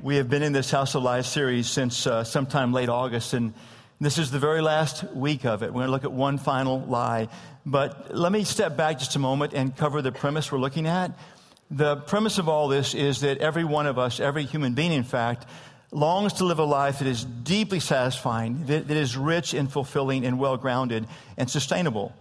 We 0.00 0.14
have 0.16 0.30
been 0.30 0.44
in 0.44 0.52
this 0.52 0.70
House 0.70 0.94
of 0.94 1.02
Lies 1.02 1.26
series 1.26 1.68
since 1.68 2.06
uh, 2.06 2.22
sometime 2.22 2.72
late 2.72 2.88
August, 2.88 3.34
and 3.34 3.52
this 4.00 4.16
is 4.16 4.30
the 4.30 4.38
very 4.38 4.60
last 4.60 5.02
week 5.12 5.44
of 5.44 5.64
it. 5.64 5.70
We're 5.70 5.80
going 5.80 5.86
to 5.86 5.90
look 5.90 6.04
at 6.04 6.12
one 6.12 6.38
final 6.38 6.80
lie. 6.82 7.26
But 7.66 8.14
let 8.14 8.30
me 8.30 8.44
step 8.44 8.76
back 8.76 9.00
just 9.00 9.16
a 9.16 9.18
moment 9.18 9.54
and 9.54 9.76
cover 9.76 10.00
the 10.00 10.12
premise 10.12 10.52
we're 10.52 10.60
looking 10.60 10.86
at. 10.86 11.18
The 11.72 11.96
premise 11.96 12.38
of 12.38 12.48
all 12.48 12.68
this 12.68 12.94
is 12.94 13.22
that 13.22 13.38
every 13.38 13.64
one 13.64 13.88
of 13.88 13.98
us, 13.98 14.20
every 14.20 14.44
human 14.44 14.74
being, 14.74 14.92
in 14.92 15.02
fact, 15.02 15.46
longs 15.90 16.34
to 16.34 16.44
live 16.44 16.60
a 16.60 16.64
life 16.64 17.00
that 17.00 17.08
is 17.08 17.24
deeply 17.24 17.80
satisfying, 17.80 18.66
that, 18.66 18.86
that 18.86 18.96
is 18.96 19.16
rich 19.16 19.52
and 19.52 19.70
fulfilling 19.70 20.24
and 20.24 20.38
well 20.38 20.56
grounded 20.56 21.08
and 21.36 21.50
sustainable. 21.50 22.14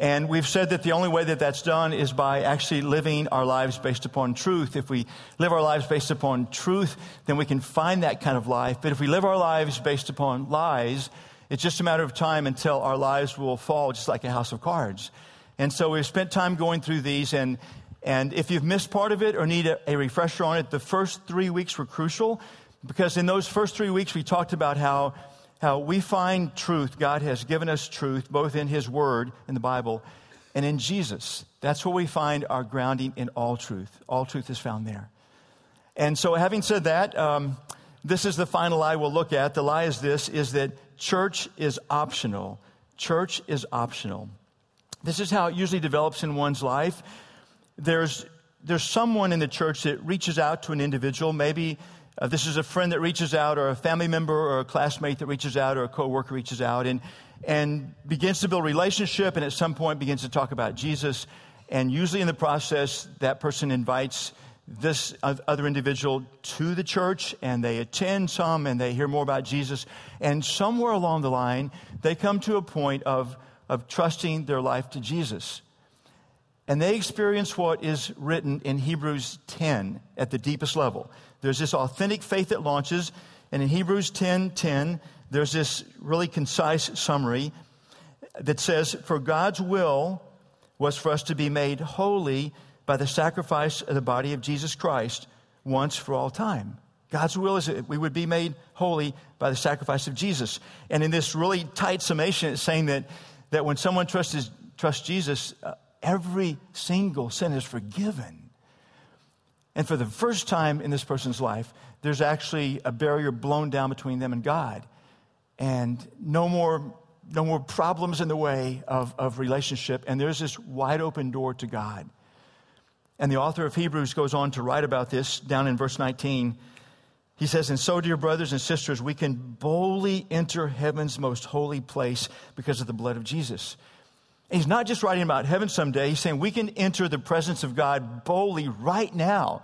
And 0.00 0.30
we've 0.30 0.48
said 0.48 0.70
that 0.70 0.82
the 0.82 0.92
only 0.92 1.10
way 1.10 1.24
that 1.24 1.38
that's 1.38 1.60
done 1.60 1.92
is 1.92 2.10
by 2.10 2.40
actually 2.40 2.80
living 2.80 3.28
our 3.28 3.44
lives 3.44 3.76
based 3.76 4.06
upon 4.06 4.32
truth. 4.32 4.74
If 4.74 4.88
we 4.88 5.06
live 5.38 5.52
our 5.52 5.60
lives 5.60 5.86
based 5.86 6.10
upon 6.10 6.46
truth, 6.46 6.96
then 7.26 7.36
we 7.36 7.44
can 7.44 7.60
find 7.60 8.02
that 8.02 8.22
kind 8.22 8.38
of 8.38 8.46
life. 8.46 8.78
But 8.80 8.92
if 8.92 9.00
we 9.00 9.06
live 9.06 9.26
our 9.26 9.36
lives 9.36 9.78
based 9.78 10.08
upon 10.08 10.48
lies, 10.48 11.10
it's 11.50 11.62
just 11.62 11.80
a 11.80 11.84
matter 11.84 12.02
of 12.02 12.14
time 12.14 12.46
until 12.46 12.80
our 12.80 12.96
lives 12.96 13.36
will 13.36 13.58
fall 13.58 13.92
just 13.92 14.08
like 14.08 14.24
a 14.24 14.30
house 14.30 14.52
of 14.52 14.62
cards. 14.62 15.10
And 15.58 15.70
so 15.70 15.90
we've 15.90 16.06
spent 16.06 16.30
time 16.30 16.54
going 16.54 16.80
through 16.80 17.02
these 17.02 17.34
and 17.34 17.58
and 18.02 18.32
if 18.32 18.50
you've 18.50 18.64
missed 18.64 18.90
part 18.90 19.12
of 19.12 19.22
it 19.22 19.36
or 19.36 19.46
need 19.46 19.66
a, 19.66 19.78
a 19.86 19.94
refresher 19.94 20.44
on 20.44 20.56
it, 20.56 20.70
the 20.70 20.80
first 20.80 21.26
three 21.26 21.50
weeks 21.50 21.76
were 21.76 21.84
crucial 21.84 22.40
because 22.86 23.18
in 23.18 23.26
those 23.26 23.46
first 23.46 23.76
three 23.76 23.90
weeks 23.90 24.14
we 24.14 24.22
talked 24.22 24.54
about 24.54 24.78
how 24.78 25.12
how 25.60 25.78
we 25.78 26.00
find 26.00 26.54
truth. 26.56 26.98
God 26.98 27.22
has 27.22 27.44
given 27.44 27.68
us 27.68 27.88
truth 27.88 28.30
both 28.30 28.56
in 28.56 28.66
His 28.66 28.88
Word, 28.88 29.32
in 29.46 29.54
the 29.54 29.60
Bible, 29.60 30.02
and 30.54 30.64
in 30.64 30.78
Jesus. 30.78 31.44
That's 31.60 31.84
where 31.84 31.94
we 31.94 32.06
find 32.06 32.46
our 32.48 32.64
grounding 32.64 33.12
in 33.16 33.28
all 33.30 33.56
truth. 33.56 33.90
All 34.08 34.24
truth 34.24 34.50
is 34.50 34.58
found 34.58 34.86
there. 34.86 35.10
And 35.96 36.18
so, 36.18 36.34
having 36.34 36.62
said 36.62 36.84
that, 36.84 37.16
um, 37.16 37.56
this 38.04 38.24
is 38.24 38.36
the 38.36 38.46
final 38.46 38.78
lie 38.78 38.96
we'll 38.96 39.12
look 39.12 39.32
at. 39.32 39.54
The 39.54 39.62
lie 39.62 39.84
is 39.84 40.00
this: 40.00 40.28
is 40.28 40.52
that 40.52 40.72
church 40.96 41.48
is 41.56 41.78
optional. 41.90 42.58
Church 42.96 43.42
is 43.46 43.66
optional. 43.70 44.30
This 45.02 45.20
is 45.20 45.30
how 45.30 45.46
it 45.46 45.54
usually 45.54 45.80
develops 45.80 46.22
in 46.22 46.34
one's 46.34 46.62
life. 46.62 47.02
There's 47.76 48.24
there's 48.64 48.82
someone 48.82 49.32
in 49.32 49.38
the 49.38 49.48
church 49.48 49.84
that 49.84 50.04
reaches 50.04 50.38
out 50.38 50.64
to 50.64 50.72
an 50.72 50.80
individual, 50.80 51.32
maybe 51.32 51.78
uh, 52.20 52.26
this 52.26 52.46
is 52.46 52.56
a 52.56 52.62
friend 52.62 52.92
that 52.92 53.00
reaches 53.00 53.34
out, 53.34 53.58
or 53.58 53.68
a 53.68 53.76
family 53.76 54.08
member, 54.08 54.34
or 54.34 54.60
a 54.60 54.64
classmate 54.64 55.18
that 55.20 55.26
reaches 55.26 55.56
out, 55.56 55.76
or 55.76 55.84
a 55.84 55.88
coworker 55.88 56.34
reaches 56.34 56.60
out, 56.60 56.86
and 56.86 57.00
and 57.44 57.94
begins 58.06 58.40
to 58.40 58.48
build 58.48 58.64
relationship, 58.64 59.36
and 59.36 59.44
at 59.44 59.52
some 59.52 59.74
point 59.74 59.98
begins 59.98 60.20
to 60.22 60.28
talk 60.28 60.52
about 60.52 60.74
Jesus. 60.74 61.26
And 61.70 61.90
usually 61.90 62.20
in 62.20 62.26
the 62.26 62.34
process, 62.34 63.08
that 63.20 63.40
person 63.40 63.70
invites 63.70 64.32
this 64.68 65.14
other 65.22 65.66
individual 65.66 66.24
to 66.42 66.74
the 66.74 66.84
church, 66.84 67.34
and 67.40 67.64
they 67.64 67.78
attend 67.78 68.30
some, 68.30 68.66
and 68.66 68.78
they 68.78 68.92
hear 68.92 69.08
more 69.08 69.22
about 69.22 69.44
Jesus. 69.44 69.86
And 70.20 70.44
somewhere 70.44 70.92
along 70.92 71.22
the 71.22 71.30
line, 71.30 71.70
they 72.02 72.14
come 72.14 72.40
to 72.40 72.56
a 72.56 72.62
point 72.62 73.02
of 73.04 73.36
of 73.70 73.86
trusting 73.86 74.46
their 74.46 74.60
life 74.60 74.90
to 74.90 75.00
Jesus. 75.00 75.62
And 76.70 76.80
they 76.80 76.94
experience 76.94 77.58
what 77.58 77.82
is 77.82 78.12
written 78.16 78.60
in 78.64 78.78
Hebrews 78.78 79.40
10 79.48 79.98
at 80.16 80.30
the 80.30 80.38
deepest 80.38 80.76
level. 80.76 81.10
There's 81.40 81.58
this 81.58 81.74
authentic 81.74 82.22
faith 82.22 82.50
that 82.50 82.62
launches, 82.62 83.10
and 83.50 83.60
in 83.60 83.68
Hebrews 83.68 84.10
10 84.10 84.50
10, 84.50 85.00
there's 85.32 85.50
this 85.50 85.82
really 85.98 86.28
concise 86.28 86.96
summary 86.96 87.50
that 88.38 88.60
says, 88.60 88.94
For 89.04 89.18
God's 89.18 89.60
will 89.60 90.22
was 90.78 90.96
for 90.96 91.10
us 91.10 91.24
to 91.24 91.34
be 91.34 91.48
made 91.48 91.80
holy 91.80 92.54
by 92.86 92.96
the 92.96 93.06
sacrifice 93.08 93.82
of 93.82 93.96
the 93.96 94.00
body 94.00 94.32
of 94.32 94.40
Jesus 94.40 94.76
Christ 94.76 95.26
once 95.64 95.96
for 95.96 96.14
all 96.14 96.30
time. 96.30 96.78
God's 97.10 97.36
will 97.36 97.56
is 97.56 97.66
that 97.66 97.88
we 97.88 97.98
would 97.98 98.12
be 98.12 98.26
made 98.26 98.54
holy 98.74 99.12
by 99.40 99.50
the 99.50 99.56
sacrifice 99.56 100.06
of 100.06 100.14
Jesus. 100.14 100.60
And 100.88 101.02
in 101.02 101.10
this 101.10 101.34
really 101.34 101.64
tight 101.74 102.00
summation, 102.00 102.52
it's 102.52 102.62
saying 102.62 102.86
that, 102.86 103.10
that 103.50 103.64
when 103.64 103.76
someone 103.76 104.06
trusts, 104.06 104.52
trusts 104.76 105.04
Jesus, 105.04 105.52
uh, 105.64 105.74
every 106.02 106.58
single 106.72 107.30
sin 107.30 107.52
is 107.52 107.64
forgiven. 107.64 108.50
And 109.74 109.86
for 109.86 109.96
the 109.96 110.06
first 110.06 110.48
time 110.48 110.80
in 110.80 110.90
this 110.90 111.04
person's 111.04 111.40
life, 111.40 111.72
there's 112.02 112.20
actually 112.20 112.80
a 112.84 112.92
barrier 112.92 113.30
blown 113.30 113.70
down 113.70 113.88
between 113.88 114.18
them 114.18 114.32
and 114.32 114.42
God. 114.42 114.86
And 115.58 116.06
no 116.18 116.48
more, 116.48 116.94
no 117.30 117.44
more 117.44 117.60
problems 117.60 118.20
in 118.20 118.28
the 118.28 118.36
way 118.36 118.82
of, 118.88 119.14
of 119.18 119.38
relationship. 119.38 120.04
And 120.06 120.20
there's 120.20 120.38
this 120.38 120.58
wide 120.58 121.00
open 121.00 121.30
door 121.30 121.54
to 121.54 121.66
God. 121.66 122.08
And 123.18 123.30
the 123.30 123.36
author 123.36 123.66
of 123.66 123.74
Hebrews 123.74 124.14
goes 124.14 124.32
on 124.32 124.50
to 124.52 124.62
write 124.62 124.82
about 124.82 125.10
this 125.10 125.40
down 125.40 125.66
in 125.66 125.76
verse 125.76 125.98
19. 125.98 126.56
He 127.36 127.46
says, 127.46 127.68
And 127.68 127.78
so, 127.78 128.00
dear 128.00 128.16
brothers 128.16 128.52
and 128.52 128.60
sisters, 128.60 129.02
we 129.02 129.14
can 129.14 129.34
boldly 129.34 130.26
enter 130.30 130.68
heaven's 130.68 131.18
most 131.18 131.44
holy 131.44 131.82
place 131.82 132.30
because 132.56 132.80
of 132.80 132.86
the 132.86 132.94
blood 132.94 133.18
of 133.18 133.24
Jesus. 133.24 133.76
He's 134.50 134.66
not 134.66 134.86
just 134.86 135.02
writing 135.02 135.22
about 135.22 135.46
heaven 135.46 135.68
someday. 135.68 136.08
He's 136.08 136.20
saying 136.20 136.38
we 136.38 136.50
can 136.50 136.70
enter 136.70 137.08
the 137.08 137.18
presence 137.18 137.62
of 137.62 137.76
God 137.76 138.24
boldly 138.24 138.68
right 138.68 139.14
now 139.14 139.62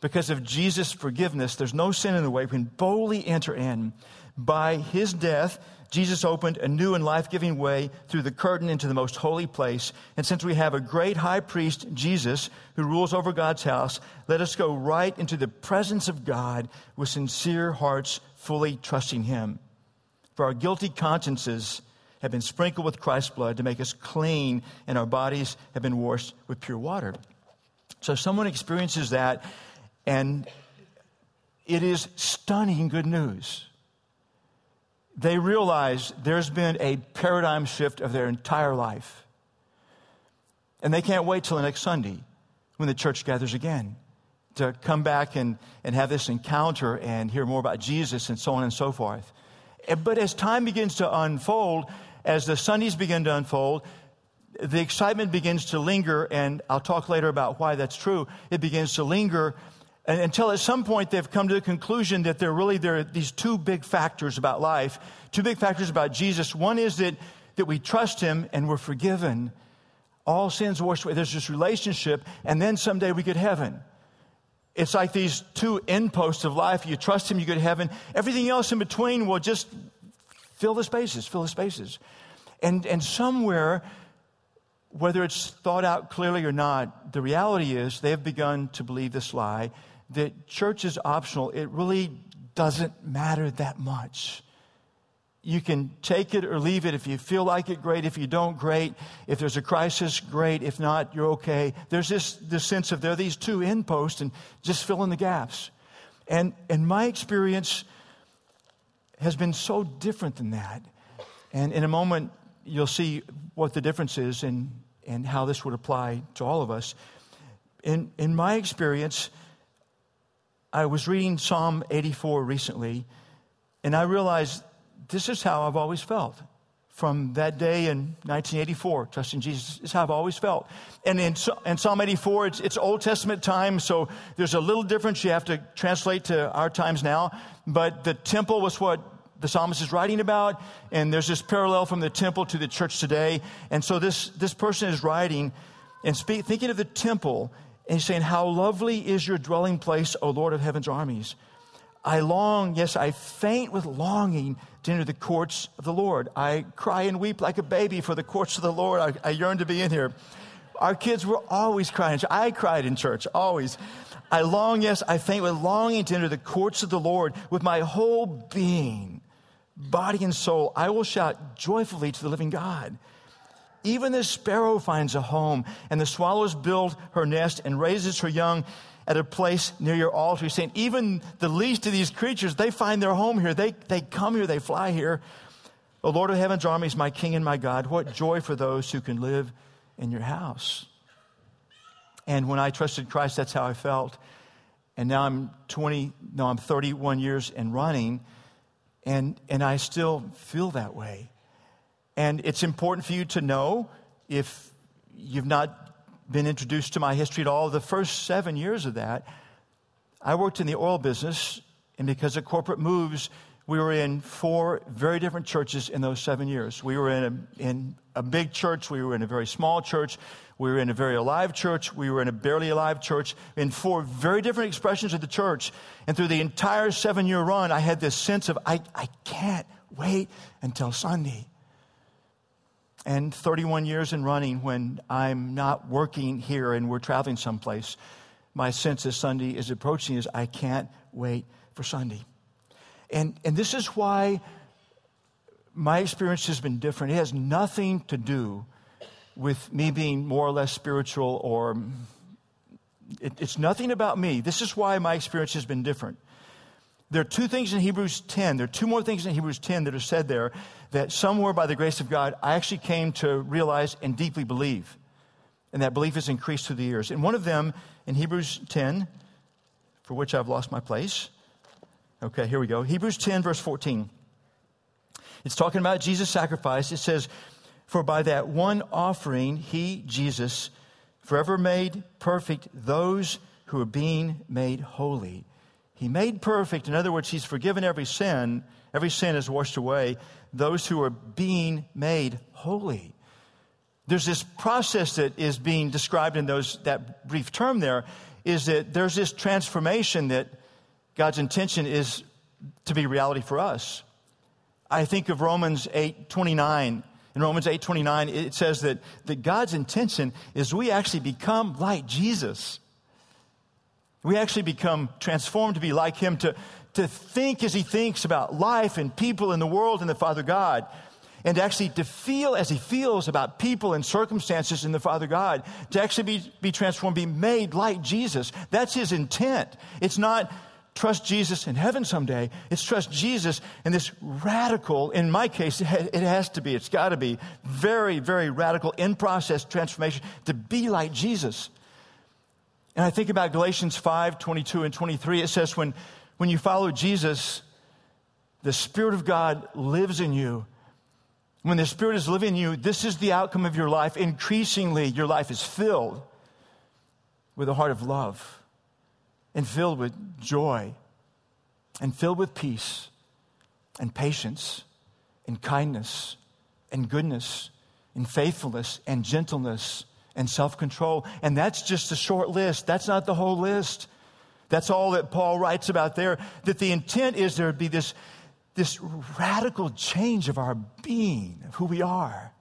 because 0.00 0.30
of 0.30 0.42
Jesus' 0.42 0.92
forgiveness. 0.92 1.56
There's 1.56 1.74
no 1.74 1.92
sin 1.92 2.14
in 2.14 2.22
the 2.22 2.30
way. 2.30 2.44
We 2.44 2.50
can 2.50 2.64
boldly 2.64 3.26
enter 3.26 3.54
in. 3.54 3.92
By 4.36 4.76
his 4.76 5.12
death, 5.12 5.58
Jesus 5.90 6.24
opened 6.24 6.56
a 6.56 6.68
new 6.68 6.94
and 6.94 7.04
life 7.04 7.28
giving 7.28 7.58
way 7.58 7.90
through 8.08 8.22
the 8.22 8.30
curtain 8.30 8.68
into 8.68 8.86
the 8.86 8.94
most 8.94 9.16
holy 9.16 9.46
place. 9.46 9.92
And 10.16 10.24
since 10.24 10.44
we 10.44 10.54
have 10.54 10.72
a 10.72 10.80
great 10.80 11.16
high 11.16 11.40
priest, 11.40 11.86
Jesus, 11.92 12.48
who 12.76 12.84
rules 12.84 13.12
over 13.12 13.32
God's 13.32 13.64
house, 13.64 14.00
let 14.28 14.40
us 14.40 14.56
go 14.56 14.74
right 14.74 15.18
into 15.18 15.36
the 15.36 15.48
presence 15.48 16.08
of 16.08 16.24
God 16.24 16.68
with 16.96 17.08
sincere 17.08 17.72
hearts, 17.72 18.20
fully 18.36 18.78
trusting 18.80 19.24
him. 19.24 19.58
For 20.36 20.44
our 20.44 20.54
guilty 20.54 20.88
consciences, 20.88 21.82
have 22.20 22.30
been 22.30 22.40
sprinkled 22.40 22.84
with 22.84 23.00
Christ's 23.00 23.30
blood 23.30 23.56
to 23.56 23.62
make 23.62 23.80
us 23.80 23.92
clean, 23.92 24.62
and 24.86 24.96
our 24.96 25.06
bodies 25.06 25.56
have 25.74 25.82
been 25.82 25.98
washed 25.98 26.34
with 26.46 26.60
pure 26.60 26.78
water. 26.78 27.14
So 28.00 28.14
someone 28.14 28.46
experiences 28.46 29.10
that, 29.10 29.44
and 30.06 30.46
it 31.66 31.82
is 31.82 32.08
stunning 32.16 32.88
good 32.88 33.06
news. 33.06 33.66
They 35.16 35.38
realize 35.38 36.12
there's 36.22 36.50
been 36.50 36.78
a 36.80 36.96
paradigm 37.14 37.64
shift 37.64 38.00
of 38.00 38.12
their 38.12 38.26
entire 38.26 38.74
life. 38.74 39.24
And 40.82 40.94
they 40.94 41.02
can't 41.02 41.24
wait 41.24 41.44
till 41.44 41.56
the 41.56 41.62
next 41.62 41.82
Sunday 41.82 42.18
when 42.78 42.86
the 42.86 42.94
church 42.94 43.24
gathers 43.24 43.52
again 43.52 43.96
to 44.54 44.74
come 44.82 45.02
back 45.02 45.36
and, 45.36 45.58
and 45.84 45.94
have 45.94 46.08
this 46.08 46.28
encounter 46.28 46.98
and 46.98 47.30
hear 47.30 47.46
more 47.46 47.60
about 47.60 47.78
Jesus 47.78 48.28
and 48.30 48.38
so 48.38 48.54
on 48.54 48.62
and 48.62 48.72
so 48.72 48.92
forth. 48.92 49.30
Eh, 49.88 49.94
but 49.94 50.18
as 50.18 50.34
time 50.34 50.64
begins 50.64 50.96
to 50.96 51.20
unfold, 51.20 51.84
as 52.24 52.46
the 52.46 52.56
Sundays 52.56 52.94
begin 52.94 53.24
to 53.24 53.34
unfold, 53.34 53.82
the 54.60 54.80
excitement 54.80 55.32
begins 55.32 55.66
to 55.66 55.78
linger, 55.78 56.26
and 56.30 56.60
I'll 56.68 56.80
talk 56.80 57.08
later 57.08 57.28
about 57.28 57.60
why 57.60 57.76
that's 57.76 57.96
true. 57.96 58.26
It 58.50 58.60
begins 58.60 58.94
to 58.94 59.04
linger 59.04 59.54
until 60.06 60.50
at 60.50 60.58
some 60.58 60.84
point 60.84 61.10
they've 61.10 61.30
come 61.30 61.48
to 61.48 61.54
the 61.54 61.60
conclusion 61.60 62.22
that 62.22 62.38
there 62.38 62.52
really 62.52 62.78
there 62.78 62.96
are 62.96 63.04
these 63.04 63.30
two 63.30 63.58
big 63.58 63.84
factors 63.84 64.38
about 64.38 64.60
life, 64.60 64.98
two 65.30 65.42
big 65.42 65.58
factors 65.58 65.90
about 65.90 66.12
Jesus. 66.12 66.54
One 66.54 66.78
is 66.78 66.96
that, 66.96 67.14
that 67.56 67.66
we 67.66 67.78
trust 67.78 68.20
him 68.20 68.48
and 68.52 68.68
we're 68.68 68.76
forgiven. 68.76 69.52
All 70.26 70.50
sins 70.50 70.82
washed 70.82 71.04
away. 71.04 71.14
There's 71.14 71.32
this 71.32 71.50
relationship, 71.50 72.24
and 72.44 72.60
then 72.60 72.76
someday 72.76 73.12
we 73.12 73.22
get 73.22 73.36
heaven. 73.36 73.80
It's 74.74 74.94
like 74.94 75.12
these 75.12 75.42
two 75.54 75.80
end 75.88 76.12
posts 76.12 76.44
of 76.44 76.54
life. 76.54 76.86
You 76.86 76.96
trust 76.96 77.30
him, 77.30 77.38
you 77.38 77.46
get 77.46 77.58
heaven. 77.58 77.90
Everything 78.14 78.48
else 78.48 78.72
in 78.72 78.78
between 78.78 79.26
will 79.26 79.40
just 79.40 79.68
Fill 80.60 80.74
the 80.74 80.84
spaces, 80.84 81.26
fill 81.26 81.40
the 81.40 81.48
spaces. 81.48 81.98
And, 82.62 82.84
and 82.84 83.02
somewhere, 83.02 83.82
whether 84.90 85.24
it's 85.24 85.52
thought 85.62 85.86
out 85.86 86.10
clearly 86.10 86.44
or 86.44 86.52
not, 86.52 87.14
the 87.14 87.22
reality 87.22 87.74
is 87.74 88.02
they 88.02 88.10
have 88.10 88.22
begun 88.22 88.68
to 88.74 88.84
believe 88.84 89.10
this 89.10 89.32
lie 89.32 89.70
that 90.10 90.46
church 90.46 90.84
is 90.84 90.98
optional. 91.02 91.48
It 91.48 91.70
really 91.70 92.10
doesn't 92.54 92.92
matter 93.02 93.50
that 93.52 93.78
much. 93.78 94.42
You 95.42 95.62
can 95.62 95.92
take 96.02 96.34
it 96.34 96.44
or 96.44 96.58
leave 96.58 96.84
it. 96.84 96.92
If 96.92 97.06
you 97.06 97.16
feel 97.16 97.44
like 97.44 97.70
it, 97.70 97.80
great. 97.80 98.04
If 98.04 98.18
you 98.18 98.26
don't, 98.26 98.58
great. 98.58 98.92
If 99.26 99.38
there's 99.38 99.56
a 99.56 99.62
crisis, 99.62 100.20
great. 100.20 100.62
If 100.62 100.78
not, 100.78 101.14
you're 101.14 101.28
okay. 101.28 101.72
There's 101.88 102.10
this, 102.10 102.34
this 102.34 102.66
sense 102.66 102.92
of 102.92 103.00
there 103.00 103.12
are 103.12 103.16
these 103.16 103.36
two 103.36 103.62
end 103.62 103.86
posts 103.86 104.20
and 104.20 104.30
just 104.60 104.84
fill 104.84 105.02
in 105.04 105.08
the 105.08 105.16
gaps. 105.16 105.70
And 106.28 106.52
in 106.68 106.84
my 106.84 107.06
experience, 107.06 107.84
has 109.20 109.36
been 109.36 109.52
so 109.52 109.84
different 109.84 110.36
than 110.36 110.50
that. 110.50 110.84
And 111.52 111.72
in 111.72 111.84
a 111.84 111.88
moment, 111.88 112.32
you'll 112.64 112.86
see 112.86 113.22
what 113.54 113.74
the 113.74 113.80
difference 113.80 114.18
is 114.18 114.42
and, 114.42 114.70
and 115.06 115.26
how 115.26 115.44
this 115.44 115.64
would 115.64 115.74
apply 115.74 116.22
to 116.34 116.44
all 116.44 116.62
of 116.62 116.70
us. 116.70 116.94
In, 117.82 118.12
in 118.18 118.34
my 118.34 118.54
experience, 118.54 119.30
I 120.72 120.86
was 120.86 121.08
reading 121.08 121.38
Psalm 121.38 121.82
84 121.90 122.44
recently, 122.44 123.04
and 123.82 123.96
I 123.96 124.02
realized 124.02 124.62
this 125.08 125.28
is 125.28 125.42
how 125.42 125.62
I've 125.62 125.76
always 125.76 126.00
felt 126.00 126.36
from 127.00 127.32
that 127.32 127.56
day 127.56 127.86
in 127.86 128.14
1984. 128.26 129.06
Trusting 129.06 129.40
Jesus 129.40 129.80
is 129.82 129.90
how 129.90 130.02
I've 130.02 130.10
always 130.10 130.36
felt. 130.36 130.68
And 131.06 131.18
in, 131.18 131.34
in 131.64 131.78
Psalm 131.78 131.98
84, 131.98 132.46
it's, 132.46 132.60
it's 132.60 132.76
Old 132.76 133.00
Testament 133.00 133.42
time, 133.42 133.80
so 133.80 134.08
there's 134.36 134.52
a 134.52 134.60
little 134.60 134.82
difference 134.82 135.24
you 135.24 135.30
have 135.30 135.46
to 135.46 135.62
translate 135.74 136.24
to 136.24 136.52
our 136.52 136.68
times 136.68 137.02
now. 137.02 137.30
But 137.66 138.04
the 138.04 138.12
temple 138.12 138.60
was 138.60 138.78
what 138.78 139.00
the 139.40 139.48
psalmist 139.48 139.80
is 139.80 139.92
writing 139.92 140.20
about, 140.20 140.60
and 140.92 141.10
there's 141.10 141.26
this 141.26 141.40
parallel 141.40 141.86
from 141.86 142.00
the 142.00 142.10
temple 142.10 142.44
to 142.44 142.58
the 142.58 142.68
church 142.68 143.00
today. 143.00 143.40
And 143.70 143.82
so 143.82 143.98
this, 143.98 144.28
this 144.28 144.52
person 144.52 144.90
is 144.90 145.02
writing 145.02 145.52
and 146.04 146.14
speak, 146.14 146.44
thinking 146.44 146.68
of 146.68 146.76
the 146.76 146.84
temple, 146.84 147.50
and 147.88 147.96
he's 147.96 148.04
saying, 148.04 148.20
How 148.20 148.46
lovely 148.46 148.98
is 148.98 149.26
your 149.26 149.38
dwelling 149.38 149.78
place, 149.78 150.16
O 150.20 150.28
Lord 150.28 150.52
of 150.52 150.60
heaven's 150.60 150.86
armies. 150.86 151.34
I 152.04 152.20
long, 152.20 152.76
yes, 152.76 152.94
I 152.94 153.10
faint 153.10 153.72
with 153.72 153.86
longing 153.86 154.56
to 154.82 154.92
enter 154.92 155.04
the 155.04 155.14
courts 155.14 155.68
of 155.78 155.84
the 155.84 155.92
Lord. 155.92 156.28
I 156.34 156.64
cry 156.76 157.02
and 157.02 157.20
weep 157.20 157.40
like 157.40 157.58
a 157.58 157.62
baby 157.62 158.00
for 158.00 158.14
the 158.14 158.22
courts 158.22 158.56
of 158.56 158.62
the 158.62 158.72
Lord. 158.72 159.00
I, 159.00 159.28
I 159.28 159.30
yearn 159.30 159.58
to 159.58 159.66
be 159.66 159.82
in 159.82 159.90
here. 159.90 160.12
Our 160.76 160.94
kids 160.94 161.26
were 161.26 161.42
always 161.48 161.90
crying. 161.90 162.20
I 162.30 162.50
cried 162.50 162.86
in 162.86 162.96
church, 162.96 163.26
always. 163.34 163.76
I 164.32 164.42
long, 164.42 164.80
yes, 164.80 165.02
I 165.06 165.18
faint 165.18 165.42
with 165.42 165.54
longing 165.54 166.04
to 166.06 166.14
enter 166.14 166.28
the 166.28 166.38
courts 166.38 166.82
of 166.82 166.90
the 166.90 167.00
Lord 167.00 167.34
with 167.50 167.62
my 167.62 167.80
whole 167.80 168.26
being, 168.26 169.20
body 169.76 170.24
and 170.24 170.34
soul. 170.34 170.72
I 170.74 170.90
will 170.90 171.04
shout 171.04 171.56
joyfully 171.56 172.12
to 172.12 172.22
the 172.22 172.28
living 172.28 172.50
God. 172.50 172.96
Even 173.82 174.12
the 174.12 174.24
sparrow 174.24 174.78
finds 174.78 175.14
a 175.14 175.20
home, 175.20 175.64
and 175.88 176.00
the 176.00 176.06
swallows 176.06 176.54
build 176.54 176.96
her 177.12 177.26
nest 177.26 177.62
and 177.64 177.80
raises 177.80 178.20
her 178.20 178.28
young 178.28 178.64
at 179.10 179.16
a 179.16 179.24
place 179.24 179.72
near 179.80 179.96
your 179.96 180.12
altar. 180.12 180.44
He's 180.44 180.54
saying, 180.54 180.70
even 180.76 181.20
the 181.40 181.48
least 181.48 181.84
of 181.84 181.92
these 181.92 182.10
creatures, 182.10 182.54
they 182.54 182.70
find 182.70 183.02
their 183.02 183.12
home 183.12 183.40
here. 183.40 183.54
They, 183.54 183.74
they 183.88 184.02
come 184.02 184.36
here, 184.36 184.46
they 184.46 184.60
fly 184.60 184.92
here. 184.92 185.20
O 186.04 186.10
Lord 186.10 186.30
of 186.30 186.36
heaven's 186.36 186.64
armies, 186.64 186.94
my 186.94 187.10
King 187.10 187.34
and 187.34 187.44
my 187.44 187.56
God, 187.56 187.88
what 187.88 188.12
joy 188.12 188.40
for 188.40 188.54
those 188.54 188.92
who 188.92 189.00
can 189.00 189.20
live 189.20 189.52
in 189.98 190.12
your 190.12 190.20
house. 190.20 190.86
And 192.28 192.48
when 192.48 192.60
I 192.60 192.70
trusted 192.70 193.10
Christ, 193.10 193.36
that's 193.36 193.52
how 193.52 193.64
I 193.64 193.74
felt. 193.74 194.16
And 194.96 195.08
now 195.08 195.22
I'm 195.22 195.50
20, 195.66 196.12
no, 196.32 196.46
I'm 196.46 196.56
31 196.56 197.18
years 197.18 197.50
and 197.50 197.74
running, 197.74 198.20
and, 199.02 199.40
and 199.48 199.64
I 199.64 199.78
still 199.78 200.30
feel 200.36 200.70
that 200.70 200.94
way. 200.94 201.32
And 202.16 202.42
it's 202.44 202.62
important 202.62 203.04
for 203.04 203.14
you 203.14 203.24
to 203.24 203.40
know 203.40 203.90
if 204.28 204.70
you've 205.16 205.46
not 205.46 205.79
been 206.30 206.46
introduced 206.46 206.92
to 206.92 207.00
my 207.00 207.14
history 207.14 207.42
at 207.42 207.48
all, 207.48 207.70
the 207.70 207.80
first 207.80 208.24
seven 208.24 208.56
years 208.56 208.86
of 208.86 208.94
that, 208.94 209.26
I 210.22 210.34
worked 210.34 210.60
in 210.60 210.66
the 210.66 210.76
oil 210.76 210.98
business, 210.98 211.60
and 211.98 212.06
because 212.06 212.36
of 212.36 212.44
corporate 212.44 212.78
moves, 212.78 213.30
we 213.66 213.78
were 213.78 213.92
in 213.92 214.20
four 214.20 214.82
very 214.88 215.18
different 215.18 215.46
churches 215.46 215.88
in 215.88 216.00
those 216.00 216.20
seven 216.20 216.48
years. 216.48 216.82
We 216.84 216.96
were 216.96 217.10
in 217.10 217.24
a, 217.58 217.62
in 217.62 217.94
a 218.14 218.22
big 218.22 218.52
church, 218.52 218.90
we 218.90 219.02
were 219.02 219.14
in 219.14 219.22
a 219.22 219.26
very 219.26 219.46
small 219.46 219.80
church, 219.80 220.18
we 220.58 220.70
were 220.70 220.78
in 220.78 220.90
a 220.90 220.94
very 220.94 221.16
alive 221.16 221.52
church, 221.52 221.94
we 221.94 222.10
were 222.10 222.20
in 222.20 222.28
a 222.28 222.32
barely 222.32 222.68
alive 222.68 223.00
church, 223.00 223.34
in 223.56 223.70
four 223.70 224.02
very 224.02 224.42
different 224.42 224.68
expressions 224.68 225.14
of 225.14 225.20
the 225.20 225.26
church. 225.26 225.72
And 226.06 226.16
through 226.16 226.28
the 226.28 226.40
entire 226.40 226.90
seven 226.90 227.26
year 227.26 227.40
run, 227.40 227.72
I 227.72 227.78
had 227.80 228.00
this 228.00 228.14
sense 228.14 228.48
of, 228.48 228.58
I, 228.66 228.80
I 228.94 229.08
can't 229.24 229.66
wait 229.96 230.28
until 230.62 230.92
Sunday 230.92 231.46
and 233.06 233.34
31 233.34 233.86
years 233.86 234.12
in 234.12 234.24
running 234.24 234.62
when 234.62 235.00
I'm 235.08 235.54
not 235.54 235.88
working 235.88 236.38
here 236.38 236.72
and 236.72 236.88
we're 236.88 236.98
traveling 236.98 237.36
someplace, 237.36 237.96
my 238.54 238.70
sense 238.70 239.06
as 239.06 239.16
Sunday 239.16 239.56
is 239.56 239.70
approaching 239.70 240.16
is 240.16 240.28
I 240.34 240.46
can't 240.46 240.88
wait 241.12 241.46
for 241.74 241.82
Sunday. 241.82 242.24
And, 243.10 243.38
and 243.44 243.56
this 243.56 243.74
is 243.74 243.86
why 243.88 244.40
my 245.74 246.00
experience 246.00 246.46
has 246.48 246.60
been 246.60 246.78
different. 246.78 247.12
It 247.12 247.16
has 247.16 247.32
nothing 247.32 248.00
to 248.08 248.16
do 248.16 248.66
with 249.36 249.72
me 249.72 249.90
being 249.90 250.26
more 250.26 250.46
or 250.46 250.52
less 250.52 250.72
spiritual 250.72 251.40
or 251.42 251.76
it, 253.20 253.32
it's 253.40 253.58
nothing 253.58 253.90
about 253.90 254.18
me. 254.18 254.40
This 254.40 254.62
is 254.62 254.76
why 254.76 254.98
my 254.98 255.14
experience 255.14 255.54
has 255.54 255.64
been 255.64 255.82
different. 255.82 256.18
There 257.10 257.20
are 257.20 257.24
two 257.24 257.48
things 257.48 257.72
in 257.72 257.80
Hebrews 257.80 258.20
10. 258.20 258.56
There 258.56 258.64
are 258.64 258.68
two 258.68 258.86
more 258.86 259.02
things 259.02 259.26
in 259.26 259.34
Hebrews 259.34 259.58
10 259.58 259.84
that 259.84 259.94
are 259.94 260.00
said 260.00 260.28
there 260.28 260.52
that 260.92 261.10
somewhere 261.10 261.52
by 261.52 261.66
the 261.66 261.74
grace 261.74 262.00
of 262.00 262.08
God, 262.08 262.34
I 262.42 262.54
actually 262.54 262.78
came 262.78 263.12
to 263.14 263.40
realize 263.40 263.96
and 264.00 264.16
deeply 264.16 264.44
believe. 264.44 264.96
And 265.72 265.82
that 265.82 265.92
belief 265.92 266.14
has 266.14 266.28
increased 266.28 266.66
through 266.66 266.76
the 266.76 266.84
years. 266.84 267.10
And 267.10 267.22
one 267.22 267.34
of 267.34 267.44
them 267.44 267.74
in 268.06 268.14
Hebrews 268.14 268.60
10, 268.68 269.08
for 270.02 270.14
which 270.14 270.34
I've 270.34 270.48
lost 270.48 270.70
my 270.70 270.80
place. 270.80 271.30
Okay, 272.22 272.46
here 272.46 272.60
we 272.60 272.66
go. 272.66 272.82
Hebrews 272.82 273.16
10, 273.16 273.42
verse 273.42 273.58
14. 273.58 274.08
It's 275.44 275.56
talking 275.56 275.80
about 275.80 276.00
Jesus' 276.00 276.30
sacrifice. 276.30 276.92
It 276.92 276.98
says, 276.98 277.28
For 277.86 278.02
by 278.02 278.22
that 278.22 278.48
one 278.48 278.82
offering, 278.92 279.56
he, 279.56 280.04
Jesus, 280.06 280.70
forever 281.22 281.58
made 281.58 282.04
perfect 282.18 282.68
those 282.72 283.38
who 283.66 283.80
are 283.80 283.86
being 283.86 284.40
made 284.48 284.80
holy. 284.80 285.44
He 286.00 286.08
made 286.08 286.40
perfect. 286.40 286.88
In 286.88 286.94
other 286.94 287.12
words, 287.12 287.28
He's 287.28 287.44
forgiven 287.44 287.84
every 287.84 288.06
sin. 288.06 288.64
Every 288.94 289.10
sin 289.10 289.36
is 289.36 289.50
washed 289.50 289.76
away. 289.76 290.16
Those 290.50 290.86
who 290.86 291.02
are 291.02 291.10
being 291.10 291.84
made 291.94 292.38
holy. 292.52 293.14
There's 294.06 294.24
this 294.24 294.42
process 294.42 295.16
that 295.16 295.38
is 295.38 295.58
being 295.58 295.90
described 295.90 296.38
in 296.38 296.46
those, 296.46 296.78
that 296.84 297.28
brief 297.28 297.52
term 297.52 297.80
there 297.80 298.06
is 298.46 298.64
that 298.64 298.94
there's 298.94 299.14
this 299.14 299.30
transformation 299.30 300.28
that 300.28 300.48
God's 301.16 301.38
intention 301.38 301.84
is 301.84 302.24
to 302.86 302.94
be 302.94 303.04
reality 303.04 303.42
for 303.42 303.58
us. 303.58 304.02
I 304.90 305.04
think 305.04 305.28
of 305.28 305.42
Romans 305.42 305.86
8:29. 305.92 307.02
In 307.36 307.42
Romans 307.42 307.66
8:29 307.66 308.34
it 308.34 308.54
says 308.54 308.80
that, 308.80 309.00
that 309.26 309.42
God's 309.42 309.74
intention 309.74 310.32
is 310.54 310.72
we 310.72 310.90
actually 310.90 311.20
become 311.20 311.76
like 311.78 312.06
Jesus. 312.06 312.79
We 314.22 314.36
actually 314.36 314.62
become 314.62 315.08
transformed 315.18 315.76
to 315.76 315.80
be 315.80 315.92
like 315.92 316.16
Him, 316.16 316.36
to, 316.38 316.54
to 316.94 317.08
think 317.08 317.64
as 317.64 317.72
He 317.72 317.82
thinks 317.82 318.24
about 318.24 318.54
life 318.54 318.98
and 318.98 319.14
people 319.14 319.52
in 319.52 319.60
the 319.60 319.66
world 319.66 320.00
and 320.00 320.10
the 320.10 320.14
Father 320.14 320.42
God, 320.42 320.86
and 321.42 321.58
actually 321.58 321.88
to 321.90 322.04
feel 322.04 322.54
as 322.54 322.68
He 322.68 322.76
feels 322.76 323.28
about 323.28 323.58
people 323.58 323.94
and 323.94 324.04
circumstances 324.04 324.84
in 324.84 324.92
the 324.92 325.00
Father 325.00 325.26
God, 325.26 325.62
to 325.90 326.02
actually 326.02 326.24
be, 326.24 326.52
be 326.60 326.72
transformed, 326.72 327.14
be 327.14 327.24
made 327.24 327.72
like 327.72 328.02
Jesus. 328.02 328.52
That's 328.70 328.92
His 328.92 329.12
intent. 329.12 329.74
It's 330.02 330.18
not 330.18 330.52
trust 330.94 331.24
Jesus 331.24 331.66
in 331.66 331.76
heaven 331.76 332.04
someday. 332.04 332.50
It's 332.70 332.82
trust 332.82 333.10
Jesus 333.10 333.62
in 333.86 333.92
this 333.92 334.10
radical, 334.20 335.12
in 335.12 335.30
my 335.30 335.48
case, 335.48 335.80
it 335.80 336.12
has 336.14 336.50
to 336.50 336.60
be, 336.60 336.74
it's 336.74 336.90
got 336.90 337.10
to 337.10 337.16
be 337.16 337.38
very, 337.64 338.18
very 338.18 338.50
radical 338.50 338.90
in 338.92 339.14
process 339.14 339.64
transformation 339.64 340.22
to 340.44 340.52
be 340.52 340.90
like 340.90 341.12
Jesus. 341.12 341.70
And 342.96 343.04
I 343.04 343.10
think 343.10 343.28
about 343.28 343.52
Galatians 343.52 343.96
5 343.96 344.38
22 344.38 344.84
and 344.84 344.92
23. 344.92 345.42
It 345.42 345.48
says, 345.48 345.76
when, 345.76 345.94
when 346.36 346.48
you 346.48 346.58
follow 346.58 346.90
Jesus, 346.90 347.62
the 348.62 348.72
Spirit 348.72 349.14
of 349.14 349.24
God 349.24 349.68
lives 349.74 350.20
in 350.20 350.32
you. 350.32 350.66
When 351.62 351.76
the 351.76 351.86
Spirit 351.86 352.16
is 352.16 352.28
living 352.28 352.50
in 352.50 352.56
you, 352.56 352.76
this 352.76 353.04
is 353.04 353.18
the 353.18 353.32
outcome 353.32 353.66
of 353.66 353.76
your 353.76 353.88
life. 353.88 354.16
Increasingly, 354.16 355.06
your 355.06 355.26
life 355.26 355.50
is 355.50 355.62
filled 355.62 356.22
with 357.54 357.68
a 357.68 357.74
heart 357.74 357.90
of 357.90 358.02
love 358.02 358.60
and 359.54 359.66
filled 359.66 359.98
with 359.98 360.40
joy 360.40 360.94
and 362.00 362.14
filled 362.14 362.38
with 362.38 362.54
peace 362.54 363.08
and 363.98 364.14
patience 364.14 364.84
and 365.46 365.60
kindness 365.60 366.36
and 366.90 367.08
goodness 367.08 367.70
and 368.14 368.28
faithfulness 368.28 369.00
and 369.06 369.24
gentleness 369.24 370.04
and 370.40 370.48
self 370.48 370.78
control. 370.78 371.26
And 371.42 371.56
that's 371.56 371.82
just 371.82 372.10
a 372.10 372.16
short 372.16 372.48
list. 372.48 372.86
That's 372.86 373.06
not 373.06 373.26
the 373.26 373.34
whole 373.34 373.58
list. 373.58 374.08
That's 374.70 374.88
all 374.88 375.12
that 375.12 375.30
Paul 375.30 375.58
writes 375.58 375.90
about 375.90 376.16
there. 376.16 376.38
That 376.64 376.78
the 376.78 376.92
intent 376.92 377.36
is 377.36 377.56
there 377.56 377.66
would 377.66 377.78
be 377.78 377.88
this, 377.88 378.14
this 378.74 378.98
radical 379.38 379.90
change 379.90 380.48
of 380.48 380.56
our 380.56 380.74
being, 381.02 381.62
of 381.68 381.74
who 381.74 381.84
we 381.84 382.00
are. 382.00 382.52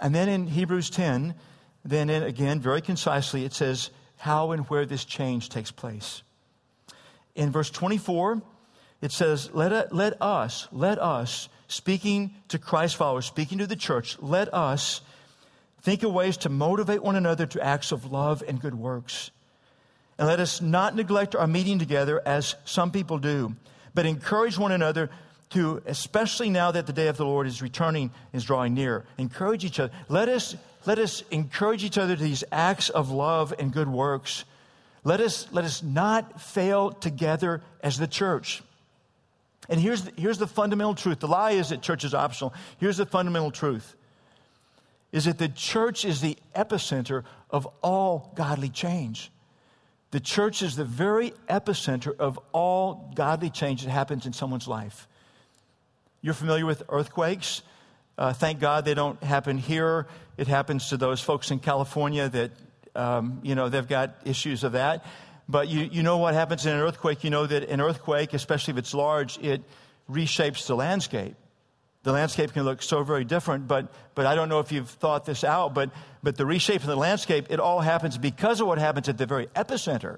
And 0.00 0.14
then 0.14 0.28
in 0.28 0.46
Hebrews 0.46 0.90
10, 0.90 1.34
then 1.84 2.08
in, 2.08 2.22
again, 2.22 2.60
very 2.60 2.82
concisely, 2.82 3.44
it 3.44 3.52
says 3.52 3.90
how 4.18 4.52
and 4.52 4.64
where 4.68 4.86
this 4.86 5.04
change 5.04 5.48
takes 5.48 5.72
place. 5.72 6.22
In 7.34 7.50
verse 7.50 7.70
24, 7.70 8.40
it 9.00 9.10
says, 9.10 9.50
let, 9.52 9.72
it, 9.72 9.92
let 9.92 10.22
us, 10.22 10.68
let 10.70 11.00
us, 11.00 11.48
speaking 11.66 12.34
to 12.48 12.58
Christ 12.58 12.94
followers, 12.94 13.26
speaking 13.26 13.58
to 13.58 13.66
the 13.66 13.76
church, 13.76 14.16
let 14.20 14.52
us 14.54 15.00
Think 15.82 16.02
of 16.02 16.12
ways 16.12 16.36
to 16.38 16.48
motivate 16.48 17.02
one 17.02 17.16
another 17.16 17.46
to 17.46 17.64
acts 17.64 17.92
of 17.92 18.10
love 18.10 18.42
and 18.46 18.60
good 18.60 18.74
works. 18.74 19.30
And 20.18 20.26
let 20.26 20.40
us 20.40 20.60
not 20.60 20.96
neglect 20.96 21.36
our 21.36 21.46
meeting 21.46 21.78
together 21.78 22.20
as 22.26 22.56
some 22.64 22.90
people 22.90 23.18
do, 23.18 23.54
but 23.94 24.04
encourage 24.04 24.58
one 24.58 24.72
another 24.72 25.10
to, 25.50 25.82
especially 25.86 26.50
now 26.50 26.70
that 26.72 26.86
the 26.86 26.92
day 26.92 27.08
of 27.08 27.16
the 27.16 27.24
Lord 27.24 27.46
is 27.46 27.62
returning, 27.62 28.10
is 28.32 28.44
drawing 28.44 28.74
near. 28.74 29.04
Encourage 29.16 29.64
each 29.64 29.80
other. 29.80 29.92
Let 30.08 30.28
us, 30.28 30.56
let 30.84 30.98
us 30.98 31.22
encourage 31.30 31.84
each 31.84 31.98
other 31.98 32.16
to 32.16 32.22
these 32.22 32.44
acts 32.52 32.90
of 32.90 33.10
love 33.10 33.54
and 33.58 33.72
good 33.72 33.88
works. 33.88 34.44
Let 35.04 35.20
us, 35.20 35.48
let 35.52 35.64
us 35.64 35.82
not 35.82 36.40
fail 36.40 36.90
together 36.90 37.62
as 37.82 37.98
the 37.98 38.08
church. 38.08 38.62
And 39.68 39.80
here's 39.80 40.02
the, 40.02 40.12
here's 40.16 40.38
the 40.38 40.46
fundamental 40.46 40.94
truth. 40.94 41.20
The 41.20 41.28
lie 41.28 41.52
is 41.52 41.68
that 41.70 41.82
church 41.82 42.04
is 42.04 42.14
optional. 42.14 42.52
Here's 42.78 42.96
the 42.96 43.06
fundamental 43.06 43.50
truth 43.50 43.94
is 45.12 45.24
that 45.24 45.38
the 45.38 45.48
church 45.48 46.04
is 46.04 46.20
the 46.20 46.36
epicenter 46.54 47.24
of 47.50 47.66
all 47.82 48.32
godly 48.34 48.68
change. 48.68 49.30
The 50.10 50.20
church 50.20 50.62
is 50.62 50.76
the 50.76 50.84
very 50.84 51.32
epicenter 51.48 52.16
of 52.18 52.38
all 52.52 53.12
godly 53.14 53.50
change 53.50 53.84
that 53.84 53.90
happens 53.90 54.26
in 54.26 54.32
someone's 54.32 54.68
life. 54.68 55.06
You're 56.20 56.34
familiar 56.34 56.66
with 56.66 56.82
earthquakes. 56.88 57.62
Uh, 58.16 58.32
thank 58.32 58.58
God 58.58 58.84
they 58.84 58.94
don't 58.94 59.22
happen 59.22 59.58
here. 59.58 60.06
It 60.36 60.48
happens 60.48 60.88
to 60.88 60.96
those 60.96 61.20
folks 61.20 61.50
in 61.50 61.58
California 61.58 62.28
that, 62.28 62.50
um, 62.94 63.40
you 63.42 63.54
know, 63.54 63.68
they've 63.68 63.86
got 63.86 64.16
issues 64.24 64.64
of 64.64 64.72
that. 64.72 65.04
But 65.48 65.68
you, 65.68 65.80
you 65.80 66.02
know 66.02 66.18
what 66.18 66.34
happens 66.34 66.66
in 66.66 66.72
an 66.74 66.80
earthquake. 66.80 67.22
You 67.22 67.30
know 67.30 67.46
that 67.46 67.68
an 67.68 67.80
earthquake, 67.80 68.34
especially 68.34 68.72
if 68.72 68.78
it's 68.78 68.94
large, 68.94 69.38
it 69.38 69.62
reshapes 70.10 70.66
the 70.66 70.76
landscape. 70.76 71.36
The 72.08 72.14
landscape 72.14 72.54
can 72.54 72.62
look 72.62 72.80
so 72.80 73.02
very 73.02 73.26
different, 73.26 73.68
but, 73.68 73.92
but 74.14 74.24
I 74.24 74.34
don't 74.34 74.48
know 74.48 74.60
if 74.60 74.72
you've 74.72 74.88
thought 74.88 75.26
this 75.26 75.44
out, 75.44 75.74
but, 75.74 75.90
but 76.22 76.38
the 76.38 76.46
reshaping 76.46 76.84
of 76.84 76.88
the 76.88 76.96
landscape, 76.96 77.48
it 77.50 77.60
all 77.60 77.82
happens 77.82 78.16
because 78.16 78.62
of 78.62 78.66
what 78.66 78.78
happens 78.78 79.10
at 79.10 79.18
the 79.18 79.26
very 79.26 79.48
epicenter. 79.48 80.16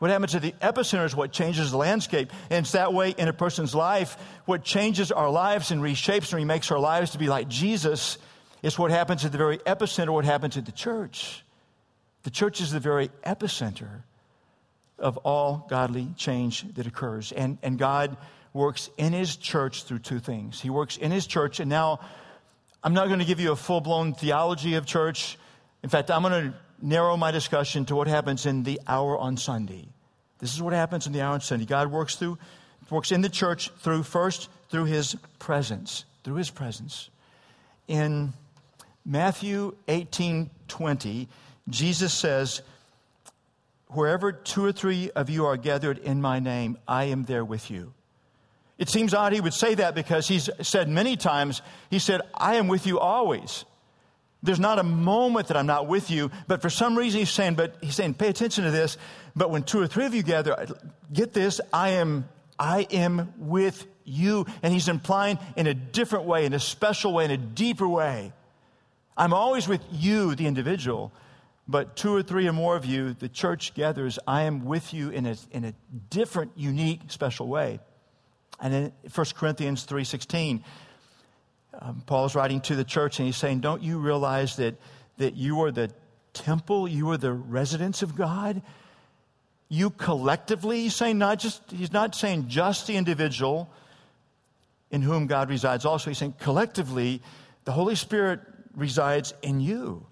What 0.00 0.10
happens 0.10 0.34
at 0.34 0.42
the 0.42 0.50
epicenter 0.60 1.04
is 1.04 1.14
what 1.14 1.30
changes 1.30 1.70
the 1.70 1.76
landscape. 1.76 2.32
And 2.50 2.64
it's 2.64 2.72
that 2.72 2.92
way 2.92 3.14
in 3.16 3.28
a 3.28 3.32
person's 3.32 3.76
life. 3.76 4.16
What 4.44 4.64
changes 4.64 5.12
our 5.12 5.30
lives 5.30 5.70
and 5.70 5.80
reshapes 5.80 6.32
and 6.32 6.38
remakes 6.38 6.72
our 6.72 6.80
lives 6.80 7.12
to 7.12 7.18
be 7.18 7.28
like 7.28 7.46
Jesus 7.46 8.18
is 8.64 8.76
what 8.76 8.90
happens 8.90 9.24
at 9.24 9.30
the 9.30 9.38
very 9.38 9.58
epicenter, 9.58 10.12
what 10.12 10.24
happens 10.24 10.56
at 10.56 10.66
the 10.66 10.72
church. 10.72 11.44
The 12.24 12.30
church 12.30 12.60
is 12.60 12.72
the 12.72 12.80
very 12.80 13.10
epicenter 13.24 14.02
of 14.98 15.16
all 15.18 15.64
godly 15.70 16.08
change 16.16 16.64
that 16.74 16.88
occurs. 16.88 17.30
And, 17.30 17.58
and 17.62 17.78
God 17.78 18.16
works 18.52 18.90
in 18.96 19.12
His 19.12 19.36
church 19.36 19.84
through 19.84 20.00
two 20.00 20.18
things. 20.18 20.60
He 20.60 20.70
works 20.70 20.96
in 20.96 21.10
His 21.10 21.26
church, 21.26 21.60
and 21.60 21.68
now 21.68 22.00
I'm 22.84 22.94
not 22.94 23.06
going 23.08 23.20
to 23.20 23.24
give 23.24 23.40
you 23.40 23.52
a 23.52 23.56
full 23.56 23.80
blown 23.80 24.14
theology 24.14 24.74
of 24.74 24.86
church. 24.86 25.38
In 25.82 25.88
fact, 25.88 26.10
I'm 26.10 26.22
going 26.22 26.50
to 26.50 26.54
narrow 26.80 27.16
my 27.16 27.30
discussion 27.30 27.84
to 27.86 27.96
what 27.96 28.08
happens 28.08 28.46
in 28.46 28.64
the 28.64 28.80
hour 28.86 29.16
on 29.16 29.36
Sunday. 29.36 29.88
This 30.38 30.54
is 30.54 30.60
what 30.60 30.72
happens 30.72 31.06
in 31.06 31.12
the 31.12 31.20
hour 31.20 31.34
on 31.34 31.40
Sunday. 31.40 31.64
God 31.64 31.90
works 31.90 32.16
through, 32.16 32.38
works 32.90 33.12
in 33.12 33.20
the 33.20 33.28
church 33.28 33.70
through 33.78 34.02
first 34.02 34.48
through 34.68 34.84
His 34.84 35.16
presence, 35.38 36.04
through 36.24 36.34
His 36.36 36.50
presence. 36.50 37.10
In 37.86 38.32
Matthew 39.04 39.76
18 39.88 40.50
20, 40.68 41.28
Jesus 41.68 42.12
says, 42.12 42.62
Wherever 43.88 44.32
two 44.32 44.64
or 44.64 44.72
three 44.72 45.10
of 45.10 45.28
you 45.28 45.44
are 45.44 45.56
gathered 45.56 45.98
in 45.98 46.20
my 46.20 46.40
name, 46.40 46.78
I 46.88 47.04
am 47.04 47.24
there 47.24 47.44
with 47.44 47.70
you. 47.70 47.92
It 48.82 48.88
seems 48.88 49.14
odd 49.14 49.32
he 49.32 49.40
would 49.40 49.54
say 49.54 49.76
that 49.76 49.94
because 49.94 50.26
he's 50.26 50.50
said 50.60 50.88
many 50.88 51.16
times, 51.16 51.62
he 51.88 52.00
said, 52.00 52.20
I 52.34 52.56
am 52.56 52.66
with 52.66 52.84
you 52.84 52.98
always. 52.98 53.64
There's 54.42 54.58
not 54.58 54.80
a 54.80 54.82
moment 54.82 55.46
that 55.46 55.56
I'm 55.56 55.68
not 55.68 55.86
with 55.86 56.10
you, 56.10 56.32
but 56.48 56.60
for 56.60 56.68
some 56.68 56.98
reason 56.98 57.20
he's 57.20 57.30
saying, 57.30 57.54
but 57.54 57.76
he's 57.80 57.94
saying, 57.94 58.14
pay 58.14 58.26
attention 58.26 58.64
to 58.64 58.72
this. 58.72 58.98
But 59.36 59.50
when 59.52 59.62
two 59.62 59.80
or 59.80 59.86
three 59.86 60.04
of 60.04 60.16
you 60.16 60.24
gather, 60.24 60.66
get 61.12 61.32
this, 61.32 61.60
I 61.72 61.90
am, 61.90 62.28
I 62.58 62.88
am 62.90 63.32
with 63.38 63.86
you. 64.04 64.46
And 64.64 64.74
he's 64.74 64.88
implying 64.88 65.38
in 65.54 65.68
a 65.68 65.74
different 65.74 66.24
way, 66.24 66.44
in 66.44 66.52
a 66.52 66.58
special 66.58 67.12
way, 67.12 67.24
in 67.24 67.30
a 67.30 67.36
deeper 67.36 67.86
way. 67.86 68.32
I'm 69.16 69.32
always 69.32 69.68
with 69.68 69.82
you, 69.92 70.34
the 70.34 70.48
individual, 70.48 71.12
but 71.68 71.94
two 71.94 72.12
or 72.12 72.24
three 72.24 72.48
or 72.48 72.52
more 72.52 72.74
of 72.74 72.84
you, 72.84 73.14
the 73.14 73.28
church 73.28 73.74
gathers, 73.74 74.18
I 74.26 74.42
am 74.42 74.64
with 74.64 74.92
you 74.92 75.10
in 75.10 75.26
a, 75.26 75.36
in 75.52 75.66
a 75.66 75.72
different, 76.10 76.50
unique, 76.56 77.02
special 77.06 77.46
way. 77.46 77.78
And 78.62 78.72
in 78.72 78.92
1 79.12 79.26
Corinthians 79.34 79.84
3.16, 79.84 80.62
um, 81.80 82.02
Paul's 82.06 82.34
writing 82.34 82.60
to 82.62 82.76
the 82.76 82.84
church 82.84 83.18
and 83.18 83.26
he's 83.26 83.36
saying, 83.36 83.60
don't 83.60 83.82
you 83.82 83.98
realize 83.98 84.56
that, 84.56 84.76
that 85.18 85.34
you 85.34 85.62
are 85.62 85.72
the 85.72 85.90
temple, 86.32 86.86
you 86.86 87.10
are 87.10 87.16
the 87.16 87.32
residence 87.32 88.02
of 88.02 88.14
God? 88.14 88.62
You 89.68 89.90
collectively, 89.90 90.82
he's 90.82 90.94
saying 90.94 91.18
not 91.18 91.40
just, 91.40 91.62
he's 91.70 91.92
not 91.92 92.14
saying 92.14 92.48
just 92.48 92.86
the 92.86 92.96
individual 92.96 93.70
in 94.90 95.02
whom 95.02 95.26
God 95.26 95.48
resides 95.48 95.84
also. 95.84 96.10
He's 96.10 96.18
saying 96.18 96.34
collectively, 96.38 97.20
the 97.64 97.72
Holy 97.72 97.96
Spirit 97.96 98.40
resides 98.76 99.34
in 99.42 99.60
you. 99.60 100.06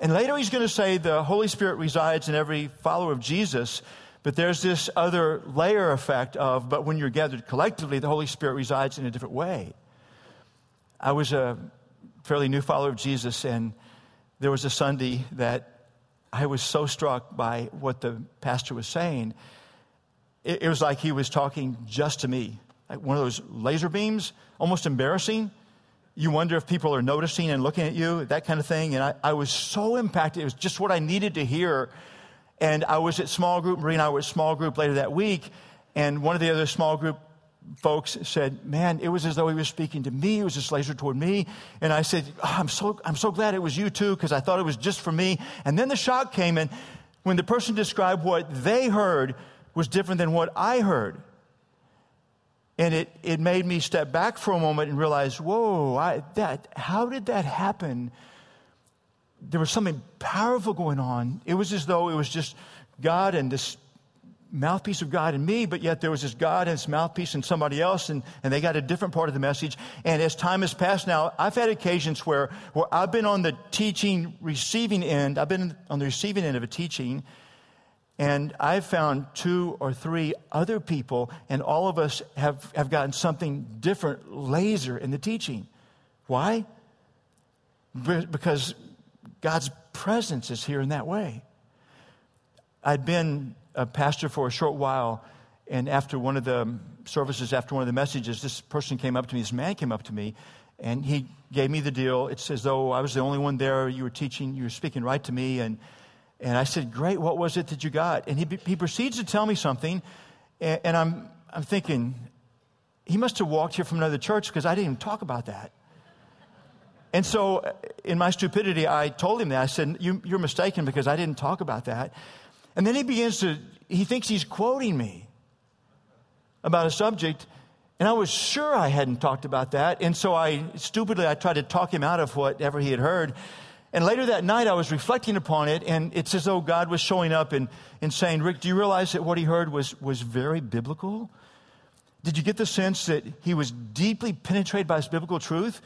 And 0.00 0.14
later 0.14 0.36
he's 0.36 0.50
going 0.50 0.62
to 0.62 0.68
say 0.68 0.98
the 0.98 1.22
Holy 1.22 1.48
Spirit 1.48 1.76
resides 1.76 2.28
in 2.28 2.34
every 2.34 2.68
follower 2.82 3.12
of 3.12 3.20
Jesus, 3.20 3.82
but 4.26 4.34
there's 4.34 4.60
this 4.60 4.90
other 4.96 5.40
layer 5.54 5.92
effect 5.92 6.36
of, 6.36 6.68
but 6.68 6.84
when 6.84 6.98
you're 6.98 7.10
gathered 7.10 7.46
collectively, 7.46 8.00
the 8.00 8.08
Holy 8.08 8.26
Spirit 8.26 8.54
resides 8.54 8.98
in 8.98 9.06
a 9.06 9.10
different 9.12 9.36
way. 9.36 9.72
I 10.98 11.12
was 11.12 11.32
a 11.32 11.56
fairly 12.24 12.48
new 12.48 12.60
follower 12.60 12.88
of 12.88 12.96
Jesus, 12.96 13.44
and 13.44 13.72
there 14.40 14.50
was 14.50 14.64
a 14.64 14.68
Sunday 14.68 15.24
that 15.30 15.86
I 16.32 16.46
was 16.46 16.60
so 16.60 16.86
struck 16.86 17.36
by 17.36 17.68
what 17.70 18.00
the 18.00 18.20
pastor 18.40 18.74
was 18.74 18.88
saying. 18.88 19.32
It, 20.42 20.64
it 20.64 20.68
was 20.68 20.82
like 20.82 20.98
he 20.98 21.12
was 21.12 21.30
talking 21.30 21.76
just 21.86 22.22
to 22.22 22.28
me, 22.28 22.58
like 22.90 23.00
one 23.00 23.16
of 23.16 23.22
those 23.22 23.40
laser 23.48 23.88
beams, 23.88 24.32
almost 24.58 24.86
embarrassing 24.86 25.52
you 26.18 26.30
wonder 26.30 26.56
if 26.56 26.66
people 26.66 26.94
are 26.94 27.02
noticing 27.02 27.50
and 27.50 27.62
looking 27.62 27.84
at 27.84 27.92
you, 27.92 28.24
that 28.24 28.46
kind 28.46 28.58
of 28.58 28.64
thing. 28.64 28.94
And 28.94 29.04
I, 29.04 29.14
I 29.22 29.32
was 29.34 29.50
so 29.50 29.96
impacted. 29.96 30.40
It 30.40 30.44
was 30.44 30.54
just 30.54 30.80
what 30.80 30.90
I 30.90 30.98
needed 30.98 31.34
to 31.34 31.44
hear. 31.44 31.90
And 32.58 32.84
I 32.84 32.98
was 32.98 33.20
at 33.20 33.28
small 33.28 33.60
group, 33.60 33.80
Marie 33.80 33.94
and 33.94 34.02
I 34.02 34.08
were 34.08 34.20
at 34.20 34.24
small 34.24 34.56
group 34.56 34.78
later 34.78 34.94
that 34.94 35.12
week. 35.12 35.50
And 35.94 36.22
one 36.22 36.34
of 36.34 36.40
the 36.40 36.50
other 36.50 36.66
small 36.66 36.96
group 36.96 37.18
folks 37.78 38.16
said, 38.22 38.64
Man, 38.64 39.00
it 39.00 39.08
was 39.08 39.26
as 39.26 39.36
though 39.36 39.48
he 39.48 39.54
was 39.54 39.68
speaking 39.68 40.04
to 40.04 40.10
me. 40.10 40.40
It 40.40 40.44
was 40.44 40.54
just 40.54 40.72
laser 40.72 40.94
toward 40.94 41.16
me. 41.16 41.46
And 41.80 41.92
I 41.92 42.02
said, 42.02 42.24
oh, 42.38 42.56
I'm, 42.58 42.68
so, 42.68 43.00
I'm 43.04 43.16
so 43.16 43.30
glad 43.30 43.54
it 43.54 43.62
was 43.62 43.76
you 43.76 43.90
too, 43.90 44.14
because 44.14 44.32
I 44.32 44.40
thought 44.40 44.58
it 44.58 44.64
was 44.64 44.76
just 44.76 45.00
for 45.00 45.12
me. 45.12 45.38
And 45.64 45.78
then 45.78 45.88
the 45.88 45.96
shock 45.96 46.32
came 46.32 46.58
in 46.58 46.70
when 47.22 47.36
the 47.36 47.44
person 47.44 47.74
described 47.74 48.24
what 48.24 48.64
they 48.64 48.88
heard 48.88 49.34
was 49.74 49.88
different 49.88 50.18
than 50.18 50.32
what 50.32 50.50
I 50.56 50.80
heard. 50.80 51.20
And 52.78 52.94
it, 52.94 53.10
it 53.22 53.40
made 53.40 53.64
me 53.64 53.80
step 53.80 54.12
back 54.12 54.36
for 54.36 54.52
a 54.52 54.60
moment 54.60 54.90
and 54.90 54.98
realize, 54.98 55.40
whoa, 55.40 55.96
I, 55.96 56.22
that, 56.34 56.68
how 56.76 57.06
did 57.06 57.26
that 57.26 57.44
happen? 57.44 58.10
There 59.48 59.60
was 59.60 59.70
something 59.70 60.02
powerful 60.18 60.74
going 60.74 60.98
on. 60.98 61.40
It 61.44 61.54
was 61.54 61.72
as 61.72 61.86
though 61.86 62.08
it 62.08 62.14
was 62.14 62.28
just 62.28 62.56
God 63.00 63.34
and 63.34 63.50
this 63.50 63.76
mouthpiece 64.50 65.02
of 65.02 65.10
God 65.10 65.34
and 65.34 65.44
me, 65.44 65.66
but 65.66 65.82
yet 65.82 66.00
there 66.00 66.10
was 66.10 66.22
this 66.22 66.34
God 66.34 66.68
and 66.68 66.74
this 66.74 66.88
mouthpiece 66.88 67.34
and 67.34 67.44
somebody 67.44 67.80
else, 67.80 68.08
and, 68.08 68.22
and 68.42 68.52
they 68.52 68.60
got 68.60 68.76
a 68.76 68.80
different 68.80 69.12
part 69.12 69.28
of 69.28 69.34
the 69.34 69.40
message. 69.40 69.76
And 70.04 70.22
as 70.22 70.34
time 70.34 70.62
has 70.62 70.72
passed 70.72 71.06
now, 71.06 71.32
I've 71.38 71.54
had 71.54 71.68
occasions 71.68 72.24
where, 72.24 72.50
where 72.72 72.86
I've 72.92 73.12
been 73.12 73.26
on 73.26 73.42
the 73.42 73.56
teaching, 73.70 74.34
receiving 74.40 75.02
end, 75.02 75.38
I've 75.38 75.48
been 75.48 75.76
on 75.90 75.98
the 75.98 76.06
receiving 76.06 76.44
end 76.44 76.56
of 76.56 76.62
a 76.62 76.68
teaching, 76.68 77.22
and 78.18 78.54
I've 78.58 78.86
found 78.86 79.26
two 79.34 79.76
or 79.78 79.92
three 79.92 80.32
other 80.50 80.80
people, 80.80 81.30
and 81.48 81.60
all 81.60 81.88
of 81.88 81.98
us 81.98 82.22
have, 82.36 82.72
have 82.74 82.88
gotten 82.88 83.12
something 83.12 83.66
different, 83.80 84.32
laser 84.32 84.96
in 84.96 85.10
the 85.10 85.18
teaching. 85.18 85.66
Why? 86.26 86.64
Because 87.94 88.74
God's 89.40 89.70
presence 89.92 90.50
is 90.50 90.64
here 90.64 90.80
in 90.80 90.90
that 90.90 91.06
way. 91.06 91.42
I'd 92.82 93.04
been 93.04 93.54
a 93.74 93.86
pastor 93.86 94.28
for 94.28 94.46
a 94.46 94.50
short 94.50 94.74
while, 94.74 95.24
and 95.68 95.88
after 95.88 96.18
one 96.18 96.36
of 96.36 96.44
the 96.44 96.78
services, 97.04 97.52
after 97.52 97.74
one 97.74 97.82
of 97.82 97.86
the 97.86 97.92
messages, 97.92 98.42
this 98.42 98.60
person 98.60 98.98
came 98.98 99.16
up 99.16 99.26
to 99.26 99.34
me, 99.34 99.40
this 99.40 99.52
man 99.52 99.74
came 99.74 99.92
up 99.92 100.04
to 100.04 100.14
me, 100.14 100.34
and 100.78 101.04
he 101.04 101.26
gave 101.52 101.70
me 101.70 101.80
the 101.80 101.90
deal. 101.90 102.28
It's 102.28 102.50
as 102.50 102.62
though 102.62 102.92
I 102.92 103.00
was 103.00 103.14
the 103.14 103.20
only 103.20 103.38
one 103.38 103.56
there. 103.56 103.88
You 103.88 104.02
were 104.04 104.10
teaching, 104.10 104.54
you 104.54 104.64
were 104.64 104.70
speaking 104.70 105.02
right 105.02 105.22
to 105.24 105.32
me, 105.32 105.60
and 105.60 105.78
and 106.40 106.56
I 106.56 106.64
said, 106.64 106.92
Great, 106.92 107.18
what 107.18 107.38
was 107.38 107.56
it 107.56 107.68
that 107.68 107.82
you 107.82 107.90
got? 107.90 108.28
And 108.28 108.38
he, 108.38 108.46
he 108.66 108.76
proceeds 108.76 109.16
to 109.18 109.24
tell 109.24 109.46
me 109.46 109.54
something, 109.54 110.02
and, 110.60 110.80
and 110.84 110.96
I'm, 110.96 111.28
I'm 111.50 111.62
thinking, 111.62 112.14
he 113.04 113.16
must 113.16 113.38
have 113.38 113.48
walked 113.48 113.76
here 113.76 113.84
from 113.84 113.98
another 113.98 114.18
church 114.18 114.48
because 114.48 114.66
I 114.66 114.74
didn't 114.74 114.84
even 114.84 114.96
talk 114.96 115.22
about 115.22 115.46
that. 115.46 115.72
And 117.16 117.24
so, 117.24 117.60
uh, 117.60 117.72
in 118.04 118.18
my 118.18 118.28
stupidity, 118.28 118.86
I 118.86 119.08
told 119.08 119.40
him 119.40 119.48
that. 119.48 119.62
I 119.62 119.64
said, 119.64 119.96
you, 120.00 120.20
You're 120.22 120.38
mistaken 120.38 120.84
because 120.84 121.06
I 121.06 121.16
didn't 121.16 121.38
talk 121.38 121.62
about 121.62 121.86
that. 121.86 122.12
And 122.76 122.86
then 122.86 122.94
he 122.94 123.04
begins 123.04 123.40
to, 123.40 123.56
he 123.88 124.04
thinks 124.04 124.28
he's 124.28 124.44
quoting 124.44 124.98
me 124.98 125.26
about 126.62 126.86
a 126.86 126.90
subject. 126.90 127.46
And 127.98 128.06
I 128.06 128.12
was 128.12 128.28
sure 128.28 128.74
I 128.74 128.88
hadn't 128.88 129.22
talked 129.22 129.46
about 129.46 129.70
that. 129.70 130.02
And 130.02 130.14
so 130.14 130.34
I 130.34 130.62
stupidly, 130.74 131.26
I 131.26 131.34
tried 131.34 131.54
to 131.54 131.62
talk 131.62 131.94
him 131.94 132.04
out 132.04 132.20
of 132.20 132.36
whatever 132.36 132.80
he 132.80 132.90
had 132.90 133.00
heard. 133.00 133.32
And 133.94 134.04
later 134.04 134.26
that 134.26 134.44
night, 134.44 134.66
I 134.66 134.74
was 134.74 134.92
reflecting 134.92 135.36
upon 135.36 135.70
it, 135.70 135.84
and 135.86 136.14
it's 136.14 136.34
as 136.34 136.44
though 136.44 136.60
God 136.60 136.90
was 136.90 137.00
showing 137.00 137.32
up 137.32 137.54
and, 137.54 137.68
and 138.02 138.12
saying, 138.12 138.42
Rick, 138.42 138.60
do 138.60 138.68
you 138.68 138.76
realize 138.76 139.12
that 139.12 139.24
what 139.24 139.38
he 139.38 139.44
heard 139.44 139.72
was, 139.72 139.98
was 140.02 140.20
very 140.20 140.60
biblical? 140.60 141.30
Did 142.24 142.36
you 142.36 142.44
get 142.44 142.58
the 142.58 142.66
sense 142.66 143.06
that 143.06 143.24
he 143.40 143.54
was 143.54 143.70
deeply 143.70 144.34
penetrated 144.34 144.86
by 144.86 144.96
this 144.96 145.08
biblical 145.08 145.38
truth? 145.38 145.80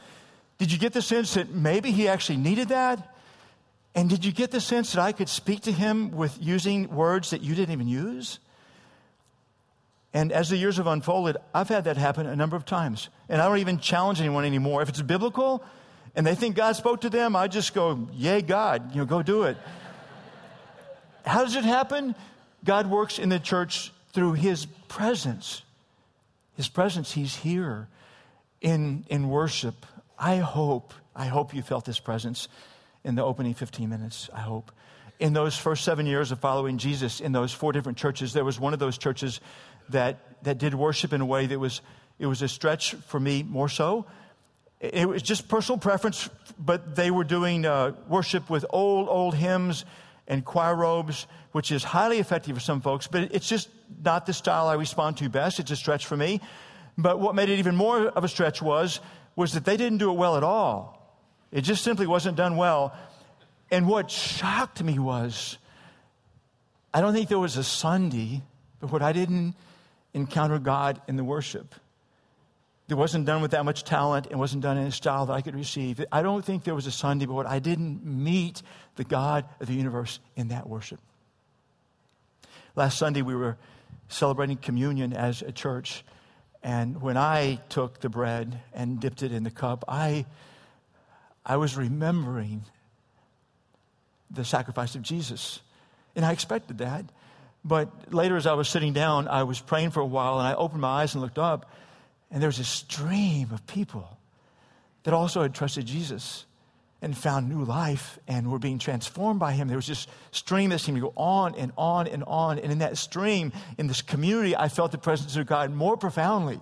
Did 0.61 0.71
you 0.71 0.77
get 0.77 0.93
the 0.93 1.01
sense 1.01 1.33
that 1.33 1.49
maybe 1.49 1.89
he 1.89 2.07
actually 2.07 2.37
needed 2.37 2.69
that? 2.69 3.15
And 3.95 4.07
did 4.07 4.23
you 4.23 4.31
get 4.31 4.51
the 4.51 4.61
sense 4.61 4.93
that 4.93 5.01
I 5.01 5.11
could 5.11 5.27
speak 5.27 5.61
to 5.61 5.71
him 5.71 6.11
with 6.11 6.37
using 6.39 6.93
words 6.93 7.31
that 7.31 7.41
you 7.41 7.55
didn't 7.55 7.71
even 7.71 7.87
use? 7.87 8.37
And 10.13 10.31
as 10.31 10.49
the 10.49 10.57
years 10.57 10.77
have 10.77 10.85
unfolded, 10.85 11.37
I've 11.51 11.67
had 11.67 11.85
that 11.85 11.97
happen 11.97 12.27
a 12.27 12.35
number 12.35 12.55
of 12.55 12.63
times. 12.63 13.09
And 13.27 13.41
I 13.41 13.47
don't 13.47 13.57
even 13.57 13.79
challenge 13.79 14.19
anyone 14.21 14.45
anymore. 14.45 14.83
If 14.83 14.89
it's 14.89 15.01
biblical 15.01 15.63
and 16.15 16.27
they 16.27 16.35
think 16.35 16.55
God 16.55 16.75
spoke 16.75 17.01
to 17.01 17.09
them, 17.09 17.35
I 17.35 17.47
just 17.47 17.73
go, 17.73 18.07
Yay, 18.13 18.43
God, 18.43 18.91
you 18.93 18.99
know, 18.99 19.05
go 19.05 19.23
do 19.23 19.45
it. 19.45 19.57
How 21.25 21.43
does 21.43 21.55
it 21.55 21.65
happen? 21.65 22.13
God 22.63 22.87
works 22.87 23.17
in 23.17 23.29
the 23.29 23.39
church 23.39 23.91
through 24.13 24.33
His 24.33 24.67
presence. 24.87 25.63
His 26.55 26.69
presence, 26.69 27.13
He's 27.13 27.35
here 27.35 27.87
in, 28.61 29.05
in 29.09 29.27
worship. 29.27 29.87
I 30.21 30.37
hope, 30.37 30.93
I 31.15 31.25
hope 31.25 31.55
you 31.55 31.63
felt 31.63 31.83
this 31.83 31.99
presence 31.99 32.47
in 33.03 33.15
the 33.15 33.23
opening 33.23 33.55
15 33.55 33.89
minutes. 33.89 34.29
I 34.31 34.41
hope. 34.41 34.71
In 35.19 35.33
those 35.33 35.57
first 35.57 35.83
seven 35.83 36.05
years 36.05 36.31
of 36.31 36.39
following 36.39 36.77
Jesus, 36.77 37.21
in 37.21 37.31
those 37.31 37.51
four 37.51 37.71
different 37.71 37.97
churches, 37.97 38.31
there 38.31 38.45
was 38.45 38.59
one 38.59 38.73
of 38.73 38.79
those 38.79 38.99
churches 38.99 39.41
that, 39.89 40.43
that 40.43 40.59
did 40.59 40.75
worship 40.75 41.11
in 41.11 41.21
a 41.21 41.25
way 41.25 41.47
that 41.47 41.57
was, 41.57 41.81
it 42.19 42.27
was 42.27 42.43
a 42.43 42.47
stretch 42.47 42.93
for 42.93 43.19
me 43.19 43.41
more 43.41 43.67
so. 43.67 44.05
It 44.79 45.09
was 45.09 45.23
just 45.23 45.47
personal 45.47 45.79
preference, 45.79 46.29
but 46.59 46.95
they 46.95 47.09
were 47.09 47.23
doing 47.23 47.65
uh, 47.65 47.93
worship 48.07 48.47
with 48.47 48.63
old, 48.69 49.09
old 49.09 49.33
hymns 49.33 49.85
and 50.27 50.45
choir 50.45 50.75
robes, 50.75 51.25
which 51.51 51.71
is 51.71 51.83
highly 51.83 52.19
effective 52.19 52.55
for 52.55 52.61
some 52.61 52.81
folks, 52.81 53.07
but 53.07 53.33
it's 53.33 53.49
just 53.49 53.69
not 54.03 54.27
the 54.27 54.33
style 54.33 54.67
I 54.67 54.75
respond 54.75 55.17
to 55.17 55.29
best. 55.29 55.59
It's 55.59 55.71
a 55.71 55.75
stretch 55.75 56.05
for 56.05 56.15
me. 56.15 56.41
But 56.95 57.19
what 57.19 57.33
made 57.33 57.49
it 57.49 57.57
even 57.57 57.75
more 57.75 58.07
of 58.07 58.23
a 58.23 58.27
stretch 58.27 58.61
was, 58.61 58.99
was 59.35 59.53
that 59.53 59.65
they 59.65 59.77
didn't 59.77 59.99
do 59.99 60.11
it 60.11 60.15
well 60.15 60.37
at 60.37 60.43
all. 60.43 60.97
It 61.51 61.61
just 61.61 61.83
simply 61.83 62.07
wasn't 62.07 62.37
done 62.37 62.57
well. 62.57 62.95
And 63.69 63.87
what 63.87 64.11
shocked 64.11 64.83
me 64.83 64.99
was, 64.99 65.57
I 66.93 67.01
don't 67.01 67.13
think 67.13 67.29
there 67.29 67.39
was 67.39 67.57
a 67.57 67.63
Sunday, 67.63 68.41
but 68.79 68.91
what 68.91 69.01
I 69.01 69.13
didn't 69.13 69.55
encounter 70.13 70.59
God 70.59 71.01
in 71.07 71.15
the 71.15 71.23
worship. 71.23 71.75
It 72.89 72.95
wasn't 72.95 73.25
done 73.25 73.41
with 73.41 73.51
that 73.51 73.63
much 73.63 73.85
talent. 73.85 74.27
It 74.29 74.35
wasn't 74.35 74.63
done 74.63 74.77
in 74.77 74.85
a 74.85 74.91
style 74.91 75.25
that 75.27 75.33
I 75.33 75.41
could 75.41 75.55
receive. 75.55 76.03
I 76.11 76.21
don't 76.21 76.43
think 76.43 76.65
there 76.65 76.75
was 76.75 76.87
a 76.87 76.91
Sunday, 76.91 77.25
but 77.25 77.33
what 77.33 77.45
I 77.47 77.59
didn't 77.59 78.05
meet 78.05 78.61
the 78.97 79.05
God 79.05 79.45
of 79.61 79.67
the 79.67 79.73
universe 79.73 80.19
in 80.35 80.49
that 80.49 80.67
worship. 80.67 80.99
Last 82.75 82.97
Sunday, 82.97 83.21
we 83.21 83.35
were 83.35 83.57
celebrating 84.09 84.57
communion 84.57 85.13
as 85.13 85.41
a 85.41 85.53
church. 85.53 86.03
And 86.63 87.01
when 87.01 87.17
I 87.17 87.59
took 87.69 87.99
the 87.99 88.09
bread 88.09 88.59
and 88.73 88.99
dipped 88.99 89.23
it 89.23 89.31
in 89.31 89.43
the 89.43 89.51
cup, 89.51 89.83
I, 89.87 90.25
I 91.45 91.57
was 91.57 91.75
remembering 91.75 92.63
the 94.29 94.45
sacrifice 94.45 94.95
of 94.95 95.01
Jesus. 95.01 95.59
And 96.15 96.23
I 96.23 96.31
expected 96.31 96.79
that. 96.79 97.05
But 97.63 98.13
later, 98.13 98.37
as 98.37 98.47
I 98.47 98.53
was 98.53 98.69
sitting 98.69 98.93
down, 98.93 99.27
I 99.27 99.43
was 99.43 99.59
praying 99.59 99.91
for 99.91 99.99
a 99.99 100.05
while, 100.05 100.39
and 100.39 100.47
I 100.47 100.53
opened 100.53 100.81
my 100.81 101.01
eyes 101.01 101.13
and 101.13 101.21
looked 101.21 101.37
up, 101.37 101.69
and 102.31 102.41
there 102.41 102.47
was 102.47 102.59
a 102.59 102.63
stream 102.63 103.51
of 103.51 103.65
people 103.67 104.17
that 105.03 105.13
also 105.13 105.41
had 105.41 105.53
trusted 105.53 105.85
Jesus 105.85 106.45
and 107.01 107.17
found 107.17 107.49
new 107.49 107.63
life 107.63 108.19
and 108.27 108.51
were 108.51 108.59
being 108.59 108.77
transformed 108.77 109.39
by 109.39 109.53
him. 109.53 109.67
There 109.67 109.77
was 109.77 109.87
this 109.87 110.05
stream 110.31 110.69
that 110.69 110.79
seemed 110.79 110.97
to 110.97 111.01
go 111.01 111.13
on 111.15 111.55
and 111.55 111.71
on 111.75 112.07
and 112.07 112.23
on. 112.25 112.59
And 112.59 112.71
in 112.71 112.79
that 112.79 112.97
stream, 112.97 113.51
in 113.77 113.87
this 113.87 114.01
community, 114.01 114.55
I 114.55 114.69
felt 114.69 114.91
the 114.91 114.99
presence 114.99 115.35
of 115.35 115.47
God 115.47 115.71
more 115.71 115.97
profoundly. 115.97 116.59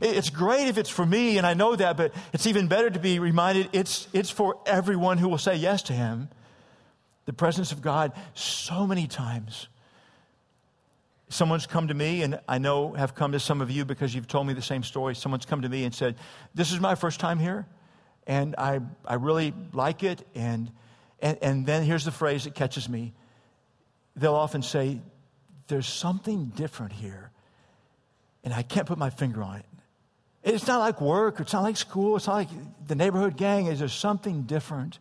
It's 0.00 0.30
great 0.30 0.68
if 0.68 0.78
it's 0.78 0.88
for 0.88 1.04
me, 1.04 1.36
and 1.36 1.46
I 1.46 1.52
know 1.52 1.76
that, 1.76 1.98
but 1.98 2.14
it's 2.32 2.46
even 2.46 2.66
better 2.66 2.88
to 2.88 2.98
be 2.98 3.18
reminded 3.18 3.68
it's, 3.74 4.08
it's 4.14 4.30
for 4.30 4.58
everyone 4.64 5.18
who 5.18 5.28
will 5.28 5.36
say 5.36 5.56
yes 5.56 5.82
to 5.84 5.92
him. 5.92 6.30
The 7.26 7.34
presence 7.34 7.70
of 7.72 7.82
God 7.82 8.12
so 8.34 8.86
many 8.86 9.06
times. 9.06 9.68
Someone's 11.28 11.66
come 11.66 11.88
to 11.88 11.94
me, 11.94 12.22
and 12.22 12.40
I 12.48 12.56
know 12.56 12.94
have 12.94 13.14
come 13.14 13.32
to 13.32 13.40
some 13.40 13.60
of 13.60 13.70
you 13.70 13.84
because 13.84 14.14
you've 14.14 14.26
told 14.26 14.46
me 14.46 14.54
the 14.54 14.62
same 14.62 14.82
story. 14.82 15.14
Someone's 15.14 15.44
come 15.44 15.60
to 15.60 15.68
me 15.68 15.84
and 15.84 15.94
said, 15.94 16.16
This 16.54 16.72
is 16.72 16.80
my 16.80 16.94
first 16.94 17.20
time 17.20 17.38
here 17.38 17.66
and 18.26 18.54
I, 18.56 18.80
I 19.04 19.14
really 19.14 19.54
like 19.72 20.02
it. 20.02 20.26
And, 20.34 20.70
and, 21.20 21.38
and 21.42 21.66
then 21.66 21.82
here's 21.82 22.04
the 22.04 22.12
phrase 22.12 22.44
that 22.44 22.54
catches 22.54 22.88
me. 22.88 23.12
They'll 24.16 24.34
often 24.34 24.62
say, 24.62 25.00
There's 25.68 25.86
something 25.86 26.46
different 26.46 26.92
here, 26.92 27.30
and 28.44 28.52
I 28.52 28.62
can't 28.62 28.86
put 28.86 28.98
my 28.98 29.10
finger 29.10 29.42
on 29.42 29.56
it. 29.56 29.66
It's 30.44 30.66
not 30.66 30.80
like 30.80 31.00
work, 31.00 31.40
it's 31.40 31.52
not 31.52 31.62
like 31.62 31.76
school, 31.76 32.16
it's 32.16 32.26
not 32.26 32.34
like 32.34 32.48
the 32.86 32.94
neighborhood 32.94 33.36
gang. 33.36 33.66
Is 33.66 33.78
there 33.78 33.88
something 33.88 34.42
different? 34.42 34.98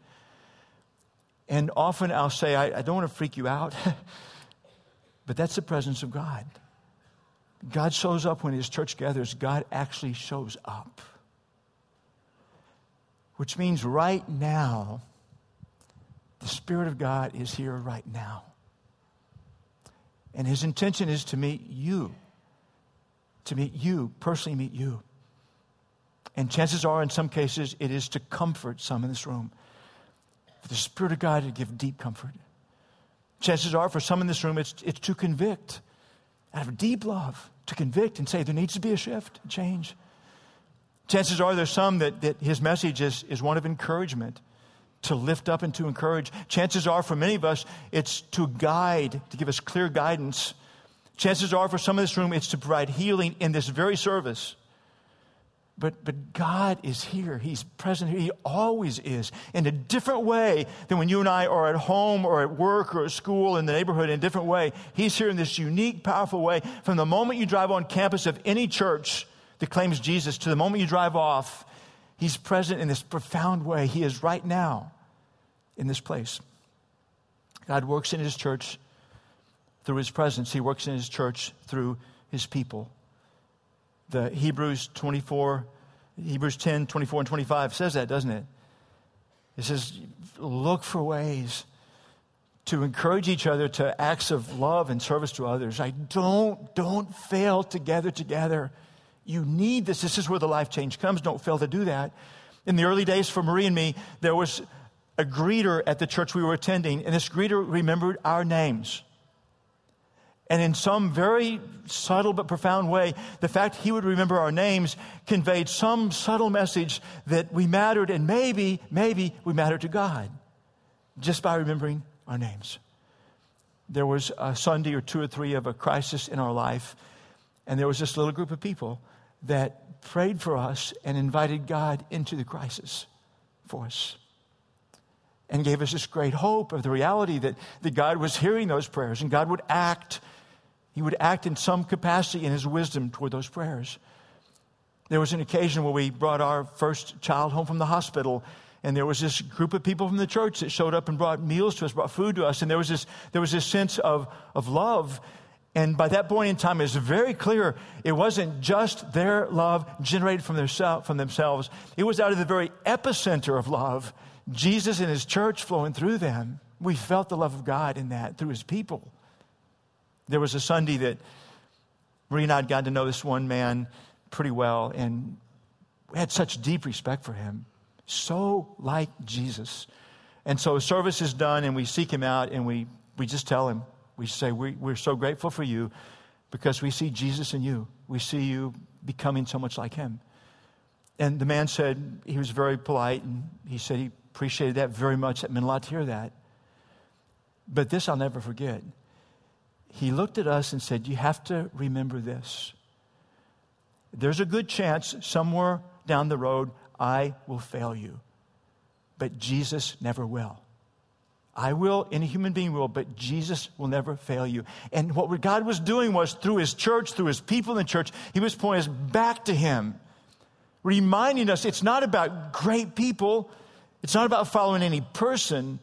And 1.49 1.71
often 1.75 2.11
I'll 2.11 2.29
say, 2.29 2.55
I, 2.55 2.79
I 2.79 2.81
don't 2.81 2.95
want 2.95 3.09
to 3.09 3.13
freak 3.13 3.35
you 3.35 3.47
out, 3.47 3.75
but 5.25 5.35
that's 5.35 5.55
the 5.55 5.61
presence 5.61 6.03
of 6.03 6.11
God. 6.11 6.45
God 7.69 7.93
shows 7.93 8.25
up 8.25 8.43
when 8.43 8.53
his 8.53 8.69
church 8.69 8.97
gathers, 8.97 9.33
God 9.33 9.65
actually 9.71 10.13
shows 10.13 10.57
up 10.63 11.01
which 13.41 13.57
means 13.57 13.83
right 13.83 14.29
now, 14.29 15.01
the 16.41 16.47
Spirit 16.47 16.87
of 16.87 16.99
God 16.99 17.35
is 17.35 17.55
here 17.55 17.75
right 17.75 18.05
now. 18.05 18.43
And 20.35 20.45
his 20.45 20.63
intention 20.63 21.09
is 21.09 21.23
to 21.23 21.37
meet 21.37 21.67
you, 21.67 22.13
to 23.45 23.55
meet 23.55 23.73
you, 23.73 24.11
personally 24.19 24.55
meet 24.55 24.73
you. 24.73 25.01
And 26.37 26.51
chances 26.51 26.85
are, 26.85 27.01
in 27.01 27.09
some 27.09 27.29
cases, 27.29 27.75
it 27.79 27.89
is 27.89 28.09
to 28.09 28.19
comfort 28.19 28.79
some 28.79 29.03
in 29.03 29.09
this 29.09 29.25
room. 29.25 29.51
For 30.61 30.67
the 30.67 30.75
Spirit 30.75 31.11
of 31.11 31.17
God 31.17 31.43
to 31.43 31.49
give 31.49 31.75
deep 31.79 31.97
comfort. 31.97 32.35
Chances 33.39 33.73
are, 33.73 33.89
for 33.89 33.99
some 33.99 34.21
in 34.21 34.27
this 34.27 34.43
room, 34.43 34.59
it's, 34.59 34.75
it's 34.85 34.99
to 34.99 35.15
convict 35.15 35.81
out 36.53 36.67
of 36.67 36.77
deep 36.77 37.05
love, 37.05 37.49
to 37.65 37.73
convict 37.73 38.19
and 38.19 38.29
say 38.29 38.43
there 38.43 38.53
needs 38.53 38.75
to 38.75 38.79
be 38.79 38.91
a 38.91 38.97
shift, 38.97 39.39
a 39.43 39.47
change. 39.47 39.95
Chances 41.07 41.41
are 41.41 41.55
there's 41.55 41.69
some 41.69 41.99
that, 41.99 42.21
that 42.21 42.39
his 42.39 42.61
message 42.61 43.01
is, 43.01 43.23
is 43.29 43.41
one 43.41 43.57
of 43.57 43.65
encouragement, 43.65 44.39
to 45.03 45.15
lift 45.15 45.49
up 45.49 45.63
and 45.63 45.73
to 45.75 45.87
encourage. 45.87 46.31
Chances 46.47 46.87
are 46.87 47.03
for 47.03 47.15
many 47.15 47.35
of 47.35 47.43
us, 47.43 47.65
it's 47.91 48.21
to 48.21 48.47
guide, 48.47 49.19
to 49.31 49.37
give 49.37 49.49
us 49.49 49.59
clear 49.59 49.89
guidance. 49.89 50.53
Chances 51.17 51.53
are 51.53 51.67
for 51.67 51.77
some 51.77 51.97
of 51.97 52.03
this 52.03 52.17
room, 52.17 52.33
it's 52.33 52.49
to 52.49 52.57
provide 52.57 52.89
healing 52.89 53.35
in 53.39 53.51
this 53.51 53.67
very 53.67 53.95
service. 53.95 54.55
But, 55.77 56.05
but 56.05 56.33
God 56.33 56.77
is 56.83 57.03
here. 57.03 57.39
He's 57.39 57.63
present. 57.63 58.11
He 58.11 58.29
always 58.45 58.99
is 58.99 59.31
in 59.53 59.65
a 59.65 59.71
different 59.71 60.21
way 60.21 60.67
than 60.87 60.99
when 60.99 61.09
you 61.09 61.19
and 61.19 61.27
I 61.27 61.47
are 61.47 61.69
at 61.69 61.75
home 61.75 62.23
or 62.23 62.43
at 62.43 62.51
work 62.55 62.93
or 62.93 63.05
at 63.05 63.11
school 63.11 63.57
in 63.57 63.65
the 63.65 63.73
neighborhood 63.73 64.09
in 64.09 64.19
a 64.19 64.21
different 64.21 64.45
way. 64.45 64.73
He's 64.93 65.17
here 65.17 65.29
in 65.29 65.37
this 65.37 65.57
unique, 65.57 66.03
powerful 66.03 66.41
way. 66.41 66.61
From 66.83 66.97
the 66.97 67.05
moment 67.05 67.39
you 67.39 67.47
drive 67.47 67.71
on 67.71 67.85
campus 67.85 68.27
of 68.27 68.37
any 68.45 68.67
church, 68.67 69.25
that 69.61 69.69
claims 69.69 69.99
Jesus, 69.99 70.39
to 70.39 70.49
the 70.49 70.55
moment 70.55 70.81
you 70.81 70.87
drive 70.87 71.15
off, 71.15 71.65
He's 72.17 72.35
present 72.35 72.81
in 72.81 72.87
this 72.87 73.03
profound 73.03 73.63
way. 73.63 73.85
He 73.85 74.03
is 74.03 74.23
right 74.23 74.43
now 74.43 74.91
in 75.77 75.87
this 75.87 75.99
place. 75.99 76.39
God 77.67 77.85
works 77.85 78.11
in 78.11 78.19
His 78.19 78.35
church 78.35 78.79
through 79.83 79.97
His 79.97 80.09
presence, 80.09 80.51
He 80.51 80.61
works 80.61 80.87
in 80.87 80.93
His 80.93 81.07
church 81.07 81.53
through 81.67 81.97
His 82.31 82.47
people. 82.47 82.89
The 84.09 84.31
Hebrews 84.31 84.89
24, 84.95 85.65
Hebrews 86.23 86.57
10, 86.57 86.87
24, 86.87 87.21
and 87.21 87.27
25 87.27 87.75
says 87.75 87.93
that, 87.93 88.07
doesn't 88.07 88.31
it? 88.31 88.43
It 89.57 89.63
says, 89.63 89.93
look 90.39 90.83
for 90.83 91.03
ways 91.03 91.65
to 92.65 92.81
encourage 92.81 93.29
each 93.29 93.45
other 93.45 93.67
to 93.67 94.01
acts 94.01 94.31
of 94.31 94.57
love 94.57 94.89
and 94.89 94.99
service 94.99 95.33
to 95.33 95.45
others. 95.45 95.79
I 95.79 95.91
don't, 95.91 96.73
don't 96.73 97.15
fail 97.15 97.61
together, 97.61 98.09
together 98.09 98.71
you 99.31 99.45
need 99.45 99.85
this. 99.85 100.01
This 100.01 100.17
is 100.17 100.29
where 100.29 100.39
the 100.39 100.47
life 100.47 100.69
change 100.69 100.99
comes. 100.99 101.21
Don't 101.21 101.41
fail 101.41 101.57
to 101.57 101.67
do 101.67 101.85
that. 101.85 102.11
In 102.65 102.75
the 102.75 102.83
early 102.83 103.05
days 103.05 103.29
for 103.29 103.41
Marie 103.41 103.65
and 103.65 103.75
me, 103.75 103.95
there 104.19 104.35
was 104.35 104.61
a 105.17 105.23
greeter 105.23 105.81
at 105.87 105.99
the 105.99 106.07
church 106.07 106.35
we 106.35 106.43
were 106.43 106.53
attending, 106.53 107.05
and 107.05 107.15
this 107.15 107.29
greeter 107.29 107.63
remembered 107.65 108.17
our 108.25 108.43
names. 108.43 109.03
And 110.49 110.61
in 110.61 110.73
some 110.73 111.13
very 111.13 111.61
subtle 111.85 112.33
but 112.33 112.47
profound 112.47 112.91
way, 112.91 113.13
the 113.39 113.47
fact 113.47 113.75
he 113.75 113.91
would 113.91 114.03
remember 114.03 114.37
our 114.37 114.51
names 114.51 114.97
conveyed 115.25 115.69
some 115.69 116.11
subtle 116.11 116.49
message 116.49 117.01
that 117.27 117.53
we 117.53 117.67
mattered, 117.67 118.09
and 118.09 118.27
maybe, 118.27 118.81
maybe 118.91 119.33
we 119.45 119.53
mattered 119.53 119.81
to 119.81 119.87
God 119.87 120.29
just 121.19 121.41
by 121.41 121.55
remembering 121.55 122.03
our 122.27 122.37
names. 122.37 122.79
There 123.87 124.05
was 124.05 124.31
a 124.37 124.55
Sunday 124.55 124.93
or 124.93 125.01
two 125.01 125.21
or 125.21 125.27
three 125.27 125.53
of 125.53 125.67
a 125.67 125.73
crisis 125.73 126.27
in 126.27 126.37
our 126.37 126.51
life, 126.51 126.95
and 127.65 127.79
there 127.79 127.87
was 127.87 127.99
this 127.99 128.17
little 128.17 128.33
group 128.33 128.51
of 128.51 128.59
people 128.59 128.99
that 129.43 130.01
prayed 130.01 130.41
for 130.41 130.57
us 130.57 130.93
and 131.03 131.17
invited 131.17 131.67
God 131.67 132.03
into 132.09 132.35
the 132.35 132.43
crisis 132.43 133.05
for 133.67 133.85
us. 133.85 134.17
And 135.49 135.65
gave 135.65 135.81
us 135.81 135.91
this 135.91 136.07
great 136.07 136.33
hope 136.33 136.71
of 136.71 136.81
the 136.81 136.89
reality 136.89 137.39
that, 137.39 137.55
that 137.81 137.93
God 137.93 138.17
was 138.17 138.37
hearing 138.37 138.67
those 138.67 138.87
prayers 138.87 139.21
and 139.21 139.29
God 139.29 139.49
would 139.49 139.61
act. 139.67 140.21
He 140.93 141.01
would 141.01 141.15
act 141.19 141.45
in 141.45 141.55
some 141.55 141.83
capacity 141.83 142.45
in 142.45 142.51
his 142.51 142.65
wisdom 142.65 143.09
toward 143.09 143.31
those 143.31 143.49
prayers. 143.49 143.99
There 145.09 145.19
was 145.19 145.33
an 145.33 145.41
occasion 145.41 145.83
where 145.83 145.91
we 145.91 146.09
brought 146.09 146.39
our 146.39 146.63
first 146.63 147.19
child 147.19 147.51
home 147.51 147.65
from 147.65 147.79
the 147.79 147.85
hospital, 147.85 148.45
and 148.81 148.95
there 148.95 149.05
was 149.05 149.19
this 149.19 149.41
group 149.41 149.73
of 149.73 149.83
people 149.83 150.07
from 150.07 150.15
the 150.15 150.25
church 150.25 150.61
that 150.61 150.71
showed 150.71 150.93
up 150.93 151.09
and 151.09 151.17
brought 151.17 151.41
meals 151.41 151.75
to 151.75 151.85
us, 151.85 151.91
brought 151.91 152.11
food 152.11 152.37
to 152.37 152.45
us, 152.45 152.61
and 152.61 152.71
there 152.71 152.77
was 152.77 152.87
this, 152.87 153.05
there 153.33 153.41
was 153.41 153.51
this 153.51 153.65
sense 153.65 153.99
of, 153.99 154.33
of 154.55 154.69
love 154.69 155.19
And 155.73 155.95
by 155.95 156.09
that 156.09 156.27
point 156.27 156.49
in 156.49 156.55
time, 156.57 156.81
it 156.81 156.83
was 156.83 156.95
very 156.95 157.33
clear 157.33 157.75
it 158.03 158.11
wasn't 158.11 158.59
just 158.59 159.13
their 159.13 159.47
love 159.47 159.85
generated 160.01 160.43
from, 160.43 160.57
their, 160.57 160.67
from 160.67 161.17
themselves, 161.17 161.69
it 161.95 162.03
was 162.03 162.19
out 162.19 162.31
of 162.31 162.37
the 162.37 162.45
very 162.45 162.69
epicenter 162.85 163.57
of 163.57 163.69
love, 163.69 164.13
Jesus 164.51 164.99
and 164.99 165.09
his 165.09 165.23
church 165.23 165.63
flowing 165.63 165.93
through 165.93 166.17
them. 166.17 166.59
We 166.81 166.95
felt 166.95 167.29
the 167.29 167.37
love 167.37 167.53
of 167.53 167.63
God 167.63 167.97
in 167.97 168.09
that 168.09 168.37
through 168.37 168.49
his 168.49 168.63
people. 168.63 169.11
There 170.27 170.39
was 170.39 170.55
a 170.55 170.59
Sunday 170.59 170.97
that 170.97 171.19
Marie 172.29 172.43
and 172.43 172.51
I 172.51 172.57
had 172.57 172.67
gotten 172.67 172.85
to 172.85 172.91
know 172.91 173.05
this 173.05 173.23
one 173.23 173.47
man 173.47 173.87
pretty 174.29 174.51
well, 174.51 174.91
and 174.95 175.37
we 176.11 176.19
had 176.19 176.31
such 176.31 176.61
deep 176.61 176.85
respect 176.85 177.23
for 177.23 177.33
him. 177.33 177.65
So 178.05 178.75
like 178.79 179.09
Jesus. 179.23 179.87
And 180.45 180.59
so 180.59 180.79
service 180.79 181.21
is 181.21 181.33
done, 181.33 181.63
and 181.63 181.75
we 181.75 181.85
seek 181.85 182.11
him 182.11 182.23
out, 182.23 182.51
and 182.51 182.65
we, 182.65 182.87
we 183.17 183.25
just 183.25 183.47
tell 183.47 183.69
him, 183.69 183.83
we 184.17 184.27
say, 184.27 184.51
we, 184.51 184.71
We're 184.71 184.95
so 184.95 185.15
grateful 185.15 185.49
for 185.49 185.63
you 185.63 185.91
because 186.51 186.81
we 186.81 186.91
see 186.91 187.09
Jesus 187.09 187.53
in 187.53 187.61
you. 187.61 187.87
We 188.07 188.19
see 188.19 188.41
you 188.41 188.73
becoming 189.03 189.45
so 189.45 189.57
much 189.57 189.77
like 189.77 189.93
him. 189.93 190.19
And 191.17 191.39
the 191.39 191.45
man 191.45 191.67
said, 191.67 192.21
he 192.25 192.37
was 192.37 192.49
very 192.49 192.77
polite, 192.77 193.23
and 193.23 193.43
he 193.67 193.77
said 193.77 193.97
he 193.97 194.11
appreciated 194.33 194.75
that 194.75 194.89
very 194.89 195.17
much. 195.17 195.41
That 195.41 195.51
meant 195.51 195.63
a 195.63 195.67
lot 195.67 195.83
to 195.83 195.89
hear 195.89 196.05
that. 196.05 196.33
But 197.67 197.89
this 197.89 198.09
I'll 198.09 198.17
never 198.17 198.41
forget. 198.41 198.81
He 199.93 200.11
looked 200.11 200.37
at 200.37 200.47
us 200.47 200.73
and 200.73 200.81
said, 200.81 201.07
You 201.07 201.15
have 201.15 201.43
to 201.45 201.69
remember 201.73 202.19
this. 202.19 202.73
There's 204.13 204.39
a 204.39 204.45
good 204.45 204.67
chance 204.67 205.15
somewhere 205.21 205.81
down 206.05 206.27
the 206.27 206.37
road 206.37 206.71
I 206.99 207.35
will 207.47 207.59
fail 207.59 207.95
you, 207.95 208.19
but 209.17 209.37
Jesus 209.37 209.95
never 210.01 210.25
will. 210.25 210.59
I 211.55 211.73
will, 211.73 212.07
any 212.11 212.27
human 212.27 212.53
being 212.53 212.71
will, 212.71 212.87
but 212.87 213.15
Jesus 213.15 213.69
will 213.77 213.87
never 213.87 214.15
fail 214.15 214.47
you. 214.47 214.63
And 214.93 215.13
what 215.13 215.41
God 215.41 215.65
was 215.65 215.79
doing 215.79 216.13
was 216.13 216.33
through 216.33 216.57
his 216.57 216.73
church, 216.73 217.13
through 217.13 217.25
his 217.25 217.41
people 217.41 217.73
in 217.73 217.77
the 217.77 217.83
church, 217.83 218.11
he 218.33 218.39
was 218.39 218.55
pointing 218.55 218.79
us 218.79 218.87
back 218.87 219.45
to 219.45 219.53
him, 219.53 219.99
reminding 220.83 221.49
us 221.49 221.65
it's 221.65 221.83
not 221.83 222.03
about 222.03 222.53
great 222.53 222.95
people, 222.95 223.51
it's 224.01 224.15
not 224.15 224.25
about 224.25 224.47
following 224.47 224.81
any 224.81 225.01
person, 225.01 225.79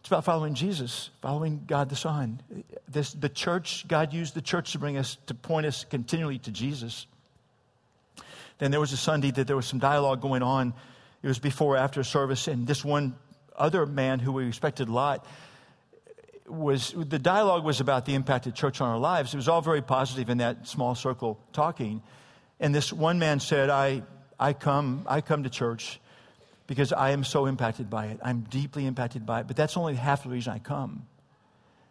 it's 0.00 0.08
about 0.08 0.24
following 0.24 0.54
Jesus, 0.54 1.10
following 1.20 1.64
God 1.66 1.90
the 1.90 1.96
Son. 1.96 2.40
This, 2.88 3.12
the 3.12 3.28
church, 3.28 3.86
God 3.86 4.14
used 4.14 4.32
the 4.32 4.40
church 4.40 4.72
to 4.72 4.78
bring 4.78 4.96
us, 4.96 5.18
to 5.26 5.34
point 5.34 5.66
us 5.66 5.84
continually 5.84 6.38
to 6.40 6.50
Jesus. 6.50 7.06
Then 8.56 8.70
there 8.70 8.80
was 8.80 8.92
a 8.92 8.96
Sunday 8.96 9.32
that 9.32 9.46
there 9.46 9.56
was 9.56 9.66
some 9.66 9.78
dialogue 9.78 10.22
going 10.22 10.42
on. 10.42 10.72
It 11.22 11.28
was 11.28 11.38
before 11.38 11.76
after 11.76 12.02
service, 12.04 12.48
and 12.48 12.66
this 12.66 12.82
one 12.82 13.16
other 13.58 13.86
man 13.86 14.18
who 14.18 14.32
we 14.32 14.44
respected 14.44 14.88
a 14.88 14.92
lot 14.92 15.26
was 16.46 16.94
the 16.96 17.18
dialogue 17.18 17.64
was 17.64 17.80
about 17.80 18.06
the 18.06 18.14
impact 18.14 18.46
of 18.46 18.54
church 18.54 18.80
on 18.80 18.88
our 18.88 18.98
lives. 18.98 19.34
It 19.34 19.36
was 19.36 19.48
all 19.48 19.60
very 19.60 19.82
positive 19.82 20.30
in 20.30 20.38
that 20.38 20.66
small 20.66 20.94
circle 20.94 21.38
talking. 21.52 22.02
And 22.60 22.74
this 22.74 22.92
one 22.92 23.18
man 23.18 23.40
said, 23.40 23.70
I, 23.70 24.02
I, 24.38 24.52
come, 24.52 25.04
I 25.06 25.20
come 25.20 25.42
to 25.42 25.50
church 25.50 26.00
because 26.66 26.92
I 26.92 27.10
am 27.10 27.24
so 27.24 27.46
impacted 27.46 27.88
by 27.90 28.06
it. 28.06 28.20
I'm 28.22 28.40
deeply 28.40 28.86
impacted 28.86 29.26
by 29.26 29.40
it, 29.40 29.46
but 29.46 29.56
that's 29.56 29.76
only 29.76 29.94
half 29.94 30.24
the 30.24 30.30
reason 30.30 30.52
I 30.52 30.58
come. 30.58 31.06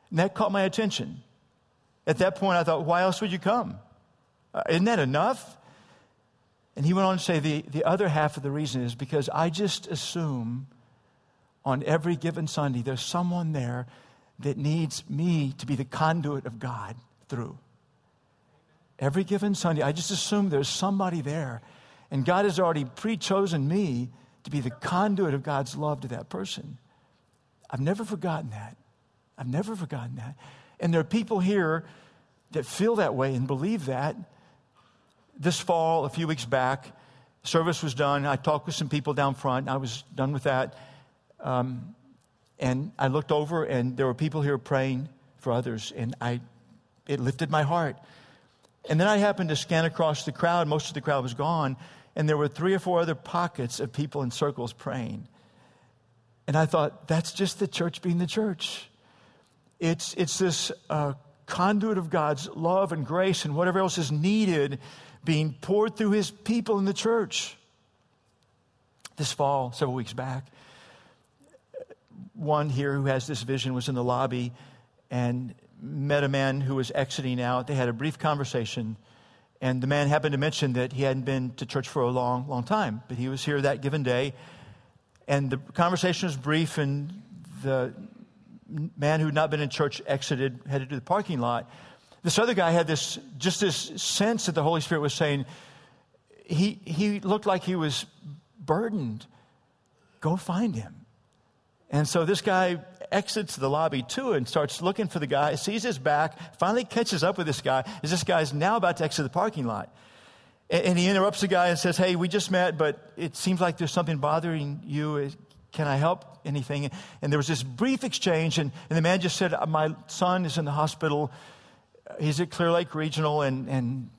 And 0.10 0.20
that 0.20 0.34
caught 0.34 0.52
my 0.52 0.64
attention. 0.64 1.22
At 2.06 2.20
that 2.20 2.36
point, 2.36 2.58
I 2.58 2.64
thought, 2.64 2.86
why 2.86 3.02
else 3.02 3.22
would 3.22 3.32
you 3.32 3.40
come? 3.40 3.78
Uh, 4.54 4.64
isn't 4.70 4.86
that 4.86 5.00
enough? 5.00 5.58
And 6.76 6.86
he 6.86 6.94
went 6.94 7.06
on 7.06 7.18
to 7.18 7.24
say, 7.24 7.40
the, 7.40 7.64
the 7.64 7.84
other 7.84 8.08
half 8.08 8.38
of 8.38 8.44
the 8.44 8.52
reason 8.52 8.84
is 8.84 8.96
because 8.96 9.30
I 9.30 9.50
just 9.50 9.88
assume 9.88 10.68
on 11.68 11.84
every 11.84 12.16
given 12.16 12.48
Sunday, 12.48 12.82
there's 12.82 13.02
someone 13.02 13.52
there 13.52 13.88
that 14.40 14.58
needs 14.58 15.04
me 15.10 15.54
to 15.58 15.66
be 15.66 15.76
the 15.76 15.84
conduit 15.84 16.46
of 16.46 16.60
God 16.60 16.96
through. 17.28 17.58
Every 19.00 19.26
given 19.26 19.54
Sunday, 19.54 19.82
I 19.82 19.92
just 19.92 20.10
assume 20.10 20.48
there's 20.48 20.70
somebody 20.70 21.20
there. 21.20 21.62
And 22.10 22.24
God 22.24 22.46
has 22.46 22.58
already 22.58 22.86
pre 22.86 23.18
chosen 23.18 23.68
me 23.68 24.10
to 24.46 24.50
be 24.50 24.62
the 24.62 24.70
conduit 24.70 25.34
of 25.34 25.44
God's 25.44 25.76
love 25.76 26.00
to 26.02 26.08
that 26.08 26.30
person. 26.30 26.78
I've 27.70 27.82
never 27.82 28.06
forgotten 28.06 28.52
that. 28.52 28.78
I've 29.38 29.50
never 29.50 29.76
forgotten 29.76 30.16
that. 30.16 30.38
And 30.80 30.94
there 30.94 31.02
are 31.02 31.04
people 31.04 31.42
here 31.42 31.84
that 32.52 32.66
feel 32.66 32.96
that 32.96 33.14
way 33.14 33.36
and 33.36 33.46
believe 33.46 33.88
that. 33.88 34.16
This 35.38 35.60
fall, 35.60 36.06
a 36.06 36.10
few 36.10 36.28
weeks 36.28 36.46
back, 36.46 36.94
service 37.44 37.84
was 37.84 37.94
done. 37.94 38.26
I 38.26 38.38
talked 38.38 38.68
with 38.68 38.76
some 38.76 38.88
people 38.88 39.14
down 39.14 39.36
front. 39.36 39.68
I 39.68 39.76
was 39.76 40.06
done 40.16 40.32
with 40.32 40.44
that. 40.44 40.78
Um, 41.40 41.96
and 42.60 42.92
I 42.98 43.08
looked 43.08 43.32
over, 43.32 43.64
and 43.64 43.96
there 43.96 44.06
were 44.06 44.14
people 44.14 44.42
here 44.42 44.58
praying 44.58 45.10
for 45.38 45.52
others, 45.52 45.94
and 45.96 46.16
I, 46.20 46.42
it 47.08 47.20
lifted 47.20 47.52
my 47.52 47.64
heart. 47.64 47.98
And 48.90 49.00
then 49.00 49.08
I 49.08 49.18
happened 49.18 49.50
to 49.50 49.56
scan 49.56 49.86
across 49.86 50.26
the 50.26 50.32
crowd. 50.32 50.68
Most 50.68 50.88
of 50.88 50.94
the 50.94 51.02
crowd 51.02 51.24
was 51.24 51.34
gone, 51.34 51.78
and 52.16 52.28
there 52.28 52.38
were 52.38 52.48
three 52.48 52.74
or 52.74 52.80
four 52.80 53.00
other 53.00 53.16
pockets 53.16 53.80
of 53.80 53.94
people 53.94 54.24
in 54.24 54.32
circles 54.32 54.74
praying. 54.74 55.28
And 56.48 56.56
I 56.56 56.66
thought, 56.66 57.08
that's 57.08 57.34
just 57.34 57.60
the 57.60 57.68
church 57.68 58.02
being 58.02 58.18
the 58.18 58.28
church. 58.28 58.90
It's, 59.80 60.14
it's 60.16 60.40
this 60.40 60.72
uh, 60.90 61.14
conduit 61.46 61.98
of 61.98 62.10
God's 62.10 62.50
love 62.50 62.92
and 62.92 63.06
grace 63.06 63.46
and 63.46 63.56
whatever 63.56 63.80
else 63.80 63.98
is 63.98 64.12
needed 64.12 64.80
being 65.24 65.54
poured 65.60 65.96
through 65.96 66.12
his 66.12 66.32
people 66.32 66.80
in 66.80 66.86
the 66.86 66.94
church. 66.94 67.58
This 69.18 69.32
fall, 69.34 69.72
several 69.74 69.96
weeks 69.96 70.14
back, 70.14 70.46
one 72.38 72.70
here 72.70 72.94
who 72.94 73.06
has 73.06 73.28
this 73.28 73.42
vision 73.44 73.74
was 73.74 73.90
in 73.90 73.96
the 73.96 74.04
lobby 74.04 74.54
and 75.10 75.54
met 75.82 76.24
a 76.24 76.30
man 76.30 76.62
who 76.62 76.76
was 76.76 76.92
exiting 76.94 77.42
out. 77.42 77.68
They 77.68 77.76
had 77.76 77.90
a 77.90 77.94
brief 77.94 78.20
conversation, 78.20 78.98
and 79.62 79.82
the 79.82 79.88
man 79.88 80.08
happened 80.08 80.34
to 80.34 80.38
mention 80.38 80.74
that 80.74 80.94
he 80.94 81.04
hadn't 81.04 81.24
been 81.24 81.52
to 81.56 81.66
church 81.66 81.90
for 81.90 82.02
a 82.02 82.10
long, 82.10 82.48
long 82.48 82.64
time, 82.64 83.02
but 83.08 83.18
he 83.18 83.30
was 83.30 83.44
here 83.44 83.62
that 83.62 83.82
given 83.82 84.04
day. 84.04 84.34
And 85.28 85.50
the 85.50 85.58
conversation 85.58 86.28
was 86.28 86.38
brief, 86.38 86.78
and 86.78 87.22
the 87.64 87.94
man 88.98 89.20
who 89.20 89.28
had 89.28 89.36
not 89.36 89.52
been 89.52 89.62
in 89.62 89.70
church 89.70 90.02
exited, 90.06 90.60
headed 90.70 90.90
to 90.90 90.96
the 90.96 91.02
parking 91.02 91.40
lot. 91.40 91.70
This 92.24 92.40
other 92.40 92.54
guy 92.54 92.72
had 92.72 92.88
this 92.88 93.18
just 93.38 93.62
this 93.62 93.76
sense 93.96 94.48
that 94.48 94.56
the 94.56 94.64
Holy 94.64 94.82
Spirit 94.82 95.02
was 95.02 95.14
saying, 95.14 95.46
he, 96.46 96.80
he 96.86 97.20
looked 97.20 97.46
like 97.46 97.64
he 97.64 97.76
was 97.76 98.06
burdened. 98.60 99.26
Go 100.22 100.36
find 100.36 100.76
him. 100.76 100.97
And 101.90 102.08
so 102.08 102.26
this 102.26 102.42
guy 102.42 102.80
exits 103.12 103.56
the 103.56 103.70
lobby 103.70 104.04
too 104.04 104.34
and 104.34 104.48
starts 104.48 104.82
looking 104.82 105.08
for 105.08 105.20
the 105.20 105.28
guy, 105.28 105.56
sees 105.56 105.84
his 105.84 105.98
back, 105.98 106.58
finally 106.60 106.84
catches 106.84 107.24
up 107.24 107.38
with 107.38 107.48
this 107.48 107.62
guy 107.62 107.84
as 108.04 108.12
this 108.12 108.24
guy's 108.24 108.54
now 108.54 108.76
about 108.76 108.98
to 108.98 109.04
exit 109.04 109.24
the 109.24 109.30
parking 109.30 109.66
lot. 109.66 109.94
And 110.70 111.00
he 111.00 111.08
interrupts 111.08 111.40
the 111.40 111.48
guy 111.48 111.70
and 111.70 111.80
says, 111.80 111.96
Hey, 111.96 112.18
we 112.18 112.28
just 112.28 112.52
met, 112.52 112.78
but 112.78 113.14
it 113.16 113.38
seems 113.38 113.62
like 113.62 113.78
there's 113.78 113.92
something 113.92 114.18
bothering 114.18 114.82
you. 114.86 115.32
Can 115.72 115.88
I 115.88 115.96
help 115.96 116.40
anything? 116.44 116.92
And 117.22 117.32
there 117.32 117.40
was 117.40 117.48
this 117.48 117.64
brief 117.64 118.04
exchange, 118.04 118.58
and, 118.58 118.72
and 118.90 118.98
the 118.98 119.02
man 119.02 119.22
just 119.22 119.38
said, 119.38 119.54
uh, 119.54 119.66
My 119.66 119.96
son 120.08 120.46
is 120.46 120.58
in 120.58 120.66
the 120.66 120.72
hospital. 120.72 121.32
He's 122.20 122.42
at 122.42 122.52
Clear 122.52 122.72
Lake 122.72 122.96
Regional, 122.96 123.44
and, 123.44 123.70
and 123.70 124.10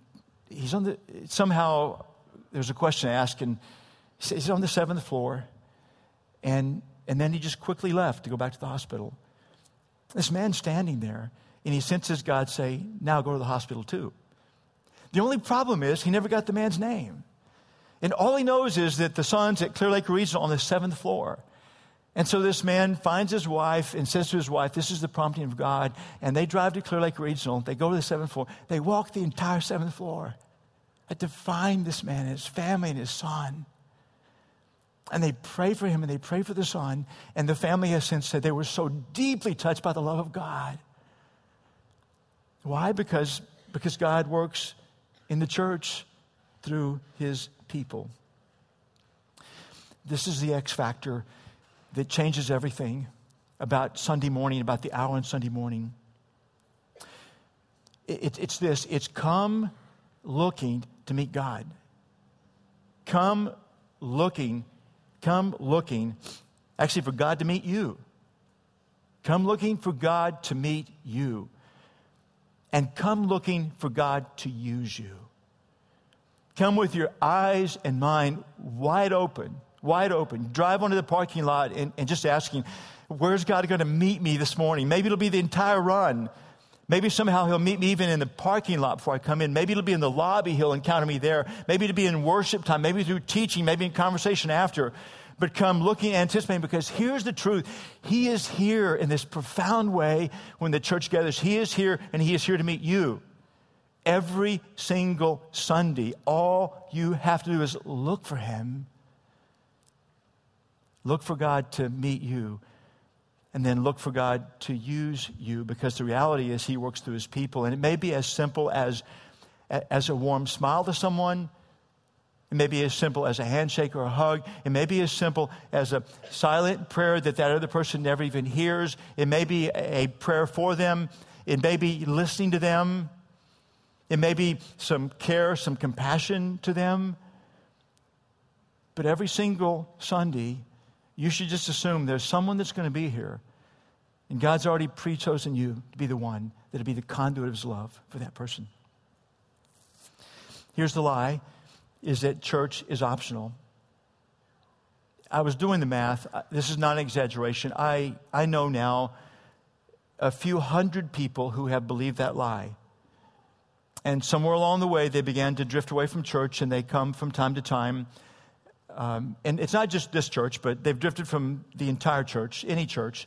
he's 0.49 0.73
on 0.73 0.85
the, 0.85 0.99
somehow, 1.27 2.05
there's 2.51 2.71
a 2.71 2.75
question 2.75 3.11
asked, 3.11 3.43
and 3.43 3.59
he's 4.19 4.49
on 4.49 4.63
the 4.63 4.69
seventh 4.69 5.03
floor. 5.03 5.45
And 6.43 6.81
and 7.09 7.21
then 7.21 7.33
he 7.33 7.39
just 7.39 7.59
quickly 7.59 7.93
left 7.93 8.25
to 8.25 8.31
go 8.31 8.37
back 8.37 8.53
to 8.53 8.61
the 8.61 8.67
hospital. 8.67 9.17
This 10.15 10.31
man 10.31 10.53
standing 10.53 11.01
there, 11.01 11.31
and 11.65 11.75
he 11.75 11.81
senses 11.81 12.23
God 12.23 12.49
say, 12.49 12.83
Now 13.01 13.23
go 13.23 13.33
to 13.33 13.39
the 13.39 13.45
hospital 13.45 13.83
too. 13.83 14.13
The 15.13 15.21
only 15.21 15.39
problem 15.39 15.83
is 15.83 16.03
he 16.03 16.11
never 16.11 16.29
got 16.29 16.47
the 16.47 16.53
man's 16.53 16.79
name. 16.79 17.25
And 18.03 18.13
all 18.13 18.37
he 18.37 18.45
knows 18.45 18.79
is 18.79 18.99
that 18.99 19.15
the 19.15 19.25
son's 19.25 19.63
at 19.63 19.75
Clear 19.75 19.91
Lake 19.91 20.09
Regional 20.09 20.45
on 20.45 20.51
the 20.51 20.59
seventh 20.59 20.99
floor. 20.99 21.39
And 22.15 22.29
so 22.29 22.41
this 22.41 22.63
man 22.63 22.95
finds 22.95 23.33
his 23.33 23.49
wife 23.49 23.95
and 23.95 24.07
says 24.07 24.31
to 24.31 24.37
his 24.37 24.51
wife, 24.51 24.75
This 24.75 24.91
is 24.91 25.01
the 25.01 25.09
prompting 25.09 25.45
of 25.45 25.57
God. 25.57 25.95
And 26.21 26.37
they 26.37 26.47
drive 26.47 26.75
to 26.75 26.83
Clear 26.83 27.01
Lake 27.01 27.19
Regional. 27.19 27.61
They 27.61 27.75
go 27.75 27.91
to 27.91 27.97
the 27.97 28.03
seventh 28.03 28.33
floor. 28.33 28.47
They 28.69 28.81
walk 28.81 29.13
the 29.13 29.23
entire 29.23 29.61
seventh 29.61 29.95
floor 29.95 30.35
to 31.19 31.29
find 31.29 31.87
this 31.87 32.05
man, 32.05 32.23
and 32.23 32.31
his 32.31 32.47
family, 32.47 32.91
and 32.91 32.99
his 32.99 33.11
son. 33.11 33.65
And 35.11 35.23
they 35.23 35.33
pray 35.33 35.75
for 35.75 35.87
him 35.87 36.03
and 36.03 36.11
they 36.11 36.19
pray 36.19 36.43
for 36.43 36.55
the 36.55 36.65
son. 36.65 37.07
And 37.35 37.49
the 37.49 37.55
family 37.55 37.89
has 37.91 38.05
since 38.05 38.27
said 38.27 38.43
they 38.43 38.53
were 38.53 38.65
so 38.65 38.89
deeply 38.89 39.55
touched 39.55 39.83
by 39.83 39.93
the 39.93 40.03
love 40.03 40.19
of 40.19 40.33
God. 40.33 40.79
Why? 42.63 42.93
Because, 42.93 43.41
because 43.73 43.97
God 43.97 44.27
works 44.27 44.75
in 45.29 45.39
the 45.39 45.47
church 45.47 46.05
through 46.63 47.01
his 47.19 47.49
people. 47.69 48.11
This 50.05 50.27
is 50.27 50.41
the 50.41 50.55
X 50.55 50.73
factor 50.73 51.25
that 51.95 52.09
changes 52.09 52.51
everything 52.51 53.07
about 53.61 53.99
Sunday 53.99 54.29
morning, 54.29 54.61
about 54.61 54.83
the 54.83 54.93
hour 54.93 55.17
on 55.17 55.25
Sunday 55.25 55.49
morning. 55.49 55.95
It, 58.07 58.39
it's 58.39 58.59
this 58.59 58.87
it's 58.91 59.09
come 59.09 59.71
looking 60.25 60.85
to 61.07 61.15
meet 61.15 61.33
God. 61.33 61.67
Come 63.05 63.51
looking 64.01 64.65
Come 65.23 65.57
looking, 65.59 66.17
actually, 66.79 67.03
for 67.03 67.13
God 67.13 67.39
to 67.41 67.45
meet 67.45 67.65
you. 67.65 67.99
Come 69.25 69.47
looking 69.47 69.77
for 69.77 69.93
God 69.93 70.43
to 70.45 70.55
meet 70.55 70.89
you. 71.05 71.49
and 72.73 72.95
come 72.95 73.27
looking 73.27 73.73
for 73.79 73.89
God 73.89 74.27
to 74.39 74.51
use 74.51 74.99
you. 74.99 75.17
Come 76.57 76.77
with 76.77 76.95
your 76.95 77.11
eyes 77.23 77.79
and 77.85 77.99
mind 78.01 78.45
wide 78.59 79.13
open, 79.13 79.57
wide 79.81 80.13
open. 80.13 80.51
Drive 80.53 80.83
onto 80.83 80.97
the 80.97 81.03
parking 81.03 81.45
lot 81.45 81.73
and, 81.73 81.93
and 81.97 82.09
just 82.09 82.27
asking, 82.27 82.65
Where's 83.09 83.45
God 83.45 83.67
going 83.69 83.79
to 83.79 83.87
meet 83.87 84.21
me 84.21 84.37
this 84.37 84.59
morning? 84.59 84.87
Maybe 84.87 85.07
it'll 85.07 85.17
be 85.17 85.31
the 85.31 85.39
entire 85.39 85.81
run. 85.81 86.29
Maybe 86.89 87.11
somehow 87.11 87.47
he'll 87.47 87.59
meet 87.59 87.79
me 87.79 87.89
even 87.89 88.09
in 88.09 88.19
the 88.19 88.27
parking 88.27 88.81
lot 88.81 88.99
before 88.99 89.15
I 89.15 89.19
come 89.19 89.43
in. 89.43 89.53
Maybe 89.53 89.73
it'll 89.73 89.83
be 89.83 89.93
in 89.93 90.01
the 90.01 90.11
lobby. 90.11 90.55
He'll 90.55 90.73
encounter 90.73 91.05
me 91.05 91.19
there. 91.19 91.47
Maybe 91.69 91.85
it'll 91.85 91.95
be 91.95 92.07
in 92.07 92.23
worship 92.23 92.65
time. 92.65 92.81
Maybe 92.81 93.05
through 93.05 93.21
teaching. 93.21 93.67
Maybe 93.67 93.85
in 93.85 93.93
conversation 93.93 94.51
after. 94.51 94.95
But 95.39 95.55
come 95.55 95.83
looking, 95.83 96.15
anticipating, 96.15 96.63
because 96.63 96.89
here's 96.89 97.25
the 97.25 97.33
truth. 97.33 97.67
He 98.03 98.29
is 98.29 98.49
here 98.49 98.95
in 98.95 99.09
this 99.09 99.25
profound 99.25 99.93
way 99.93 100.31
when 100.59 100.71
the 100.71 100.81
church 100.81 101.11
gathers. 101.11 101.39
He 101.39 101.59
is 101.59 101.75
here 101.75 102.01
and 102.13 102.23
he 102.23 102.35
is 102.35 102.43
here 102.43 102.57
to 102.57 102.65
meet 102.65 102.81
you. 102.81 103.21
Every 104.07 104.63
single 104.75 105.43
Sunday, 105.53 106.15
all 106.25 106.89
you 106.91 107.13
have 107.13 107.43
to 107.43 107.51
do 107.51 107.63
is 107.63 107.77
look 107.85 108.25
for 108.25 108.37
him. 108.37 108.87
Look 111.05 111.23
for 111.23 111.37
God 111.37 111.71
to 111.73 111.91
meet 111.91 112.23
you 112.23 112.61
and 113.55 113.65
then 113.65 113.83
look 113.83 113.99
for 113.99 114.11
God 114.11 114.45
to 114.61 114.75
use 114.75 115.31
you 115.39 115.65
because 115.65 115.99
the 115.99 116.05
reality 116.05 116.51
is 116.51 116.67
He 116.67 116.77
works 116.77 117.01
through 117.01 117.15
His 117.15 117.27
people. 117.27 117.65
And 117.65 117.75
it 117.75 117.81
may 117.81 117.97
be 117.97 118.15
as 118.15 118.27
simple 118.27 118.71
as, 118.71 119.03
as 119.69 120.09
a 120.09 120.15
warm 120.15 120.47
smile 120.47 120.85
to 120.85 120.93
someone. 120.93 121.49
It 122.51 122.55
may 122.55 122.67
be 122.67 122.83
as 122.83 122.95
simple 122.95 123.27
as 123.27 123.39
a 123.39 123.45
handshake 123.45 123.95
or 123.95 124.03
a 124.03 124.09
hug. 124.09 124.47
It 124.65 124.71
may 124.71 124.87
be 124.87 125.01
as 125.01 125.13
simple 125.13 125.51
as 125.73 125.93
a 125.93 126.03
silent 126.31 126.89
prayer 126.89 127.21
that 127.21 127.37
that 127.37 127.51
other 127.51 127.67
person 127.67 128.03
never 128.03 128.23
even 128.23 128.47
hears. 128.47 128.97
It 129.17 129.29
may 129.29 129.45
be 129.45 129.69
a 129.69 130.07
prayer 130.07 130.47
for 130.47 130.75
them. 130.75 131.11
It 131.45 131.63
may 131.63 131.77
be 131.77 132.05
listening 132.07 132.53
to 132.53 132.59
them. 132.59 133.11
It 134.09 134.19
may 134.19 134.33
be 134.35 134.59
some 134.79 135.11
care, 135.19 135.57
some 135.57 135.77
compassion 135.77 136.59
to 136.63 136.73
them. 136.73 137.17
But 138.95 139.07
every 139.07 139.29
single 139.29 139.95
Sunday, 139.99 140.59
you 141.19 141.31
should 141.31 141.49
just 141.49 141.69
assume 141.69 142.07
there's 142.07 142.23
someone 142.23 142.59
that's 142.59 142.71
going 142.71 142.87
to 142.87 142.93
be 142.93 143.09
here 143.09 143.41
and 144.31 144.41
God's 144.41 144.67
already 144.67 144.87
pre 144.87 145.17
chosen 145.17 145.57
you 145.57 145.83
to 145.93 145.99
be 145.99 146.07
the 146.07 146.17
one 146.17 146.53
that'll 146.71 146.85
be 146.85 146.93
the 146.93 147.03
conduit 147.03 147.49
of 147.49 147.55
his 147.55 147.65
love 147.65 148.01
for 148.09 148.19
that 148.19 148.35
person. 148.35 148.69
Here's 150.75 150.95
the 150.95 151.03
lie 151.03 151.41
is 152.03 152.21
that 152.21 152.41
church 152.41 152.85
is 152.89 153.03
optional. 153.03 153.53
I 155.29 155.41
was 155.41 155.57
doing 155.57 155.81
the 155.81 155.87
math. 155.87 156.27
This 156.53 156.71
is 156.71 156.79
not 156.79 156.93
an 156.93 156.99
exaggeration. 157.01 157.73
I, 157.75 158.15
I 158.33 158.47
know 158.47 158.69
now 158.69 159.15
a 160.21 160.31
few 160.31 160.61
hundred 160.61 161.11
people 161.11 161.51
who 161.51 161.67
have 161.67 161.89
believed 161.89 162.19
that 162.19 162.37
lie. 162.37 162.77
And 164.05 164.25
somewhere 164.25 164.55
along 164.55 164.79
the 164.79 164.87
way, 164.87 165.09
they 165.09 165.21
began 165.21 165.57
to 165.57 165.65
drift 165.65 165.91
away 165.91 166.07
from 166.07 166.23
church 166.23 166.63
and 166.63 166.71
they 166.71 166.85
come 166.85 167.13
from 167.13 167.33
time 167.33 167.57
to 167.57 167.63
time. 167.63 168.07
Um, 168.99 169.37
and 169.45 169.61
it's 169.61 169.73
not 169.73 169.89
just 169.89 170.13
this 170.13 170.29
church, 170.29 170.61
but 170.61 170.85
they've 170.85 170.99
drifted 170.99 171.27
from 171.27 171.65
the 171.75 171.89
entire 171.89 172.25
church, 172.25 172.67
any 172.69 172.85
church 172.85 173.27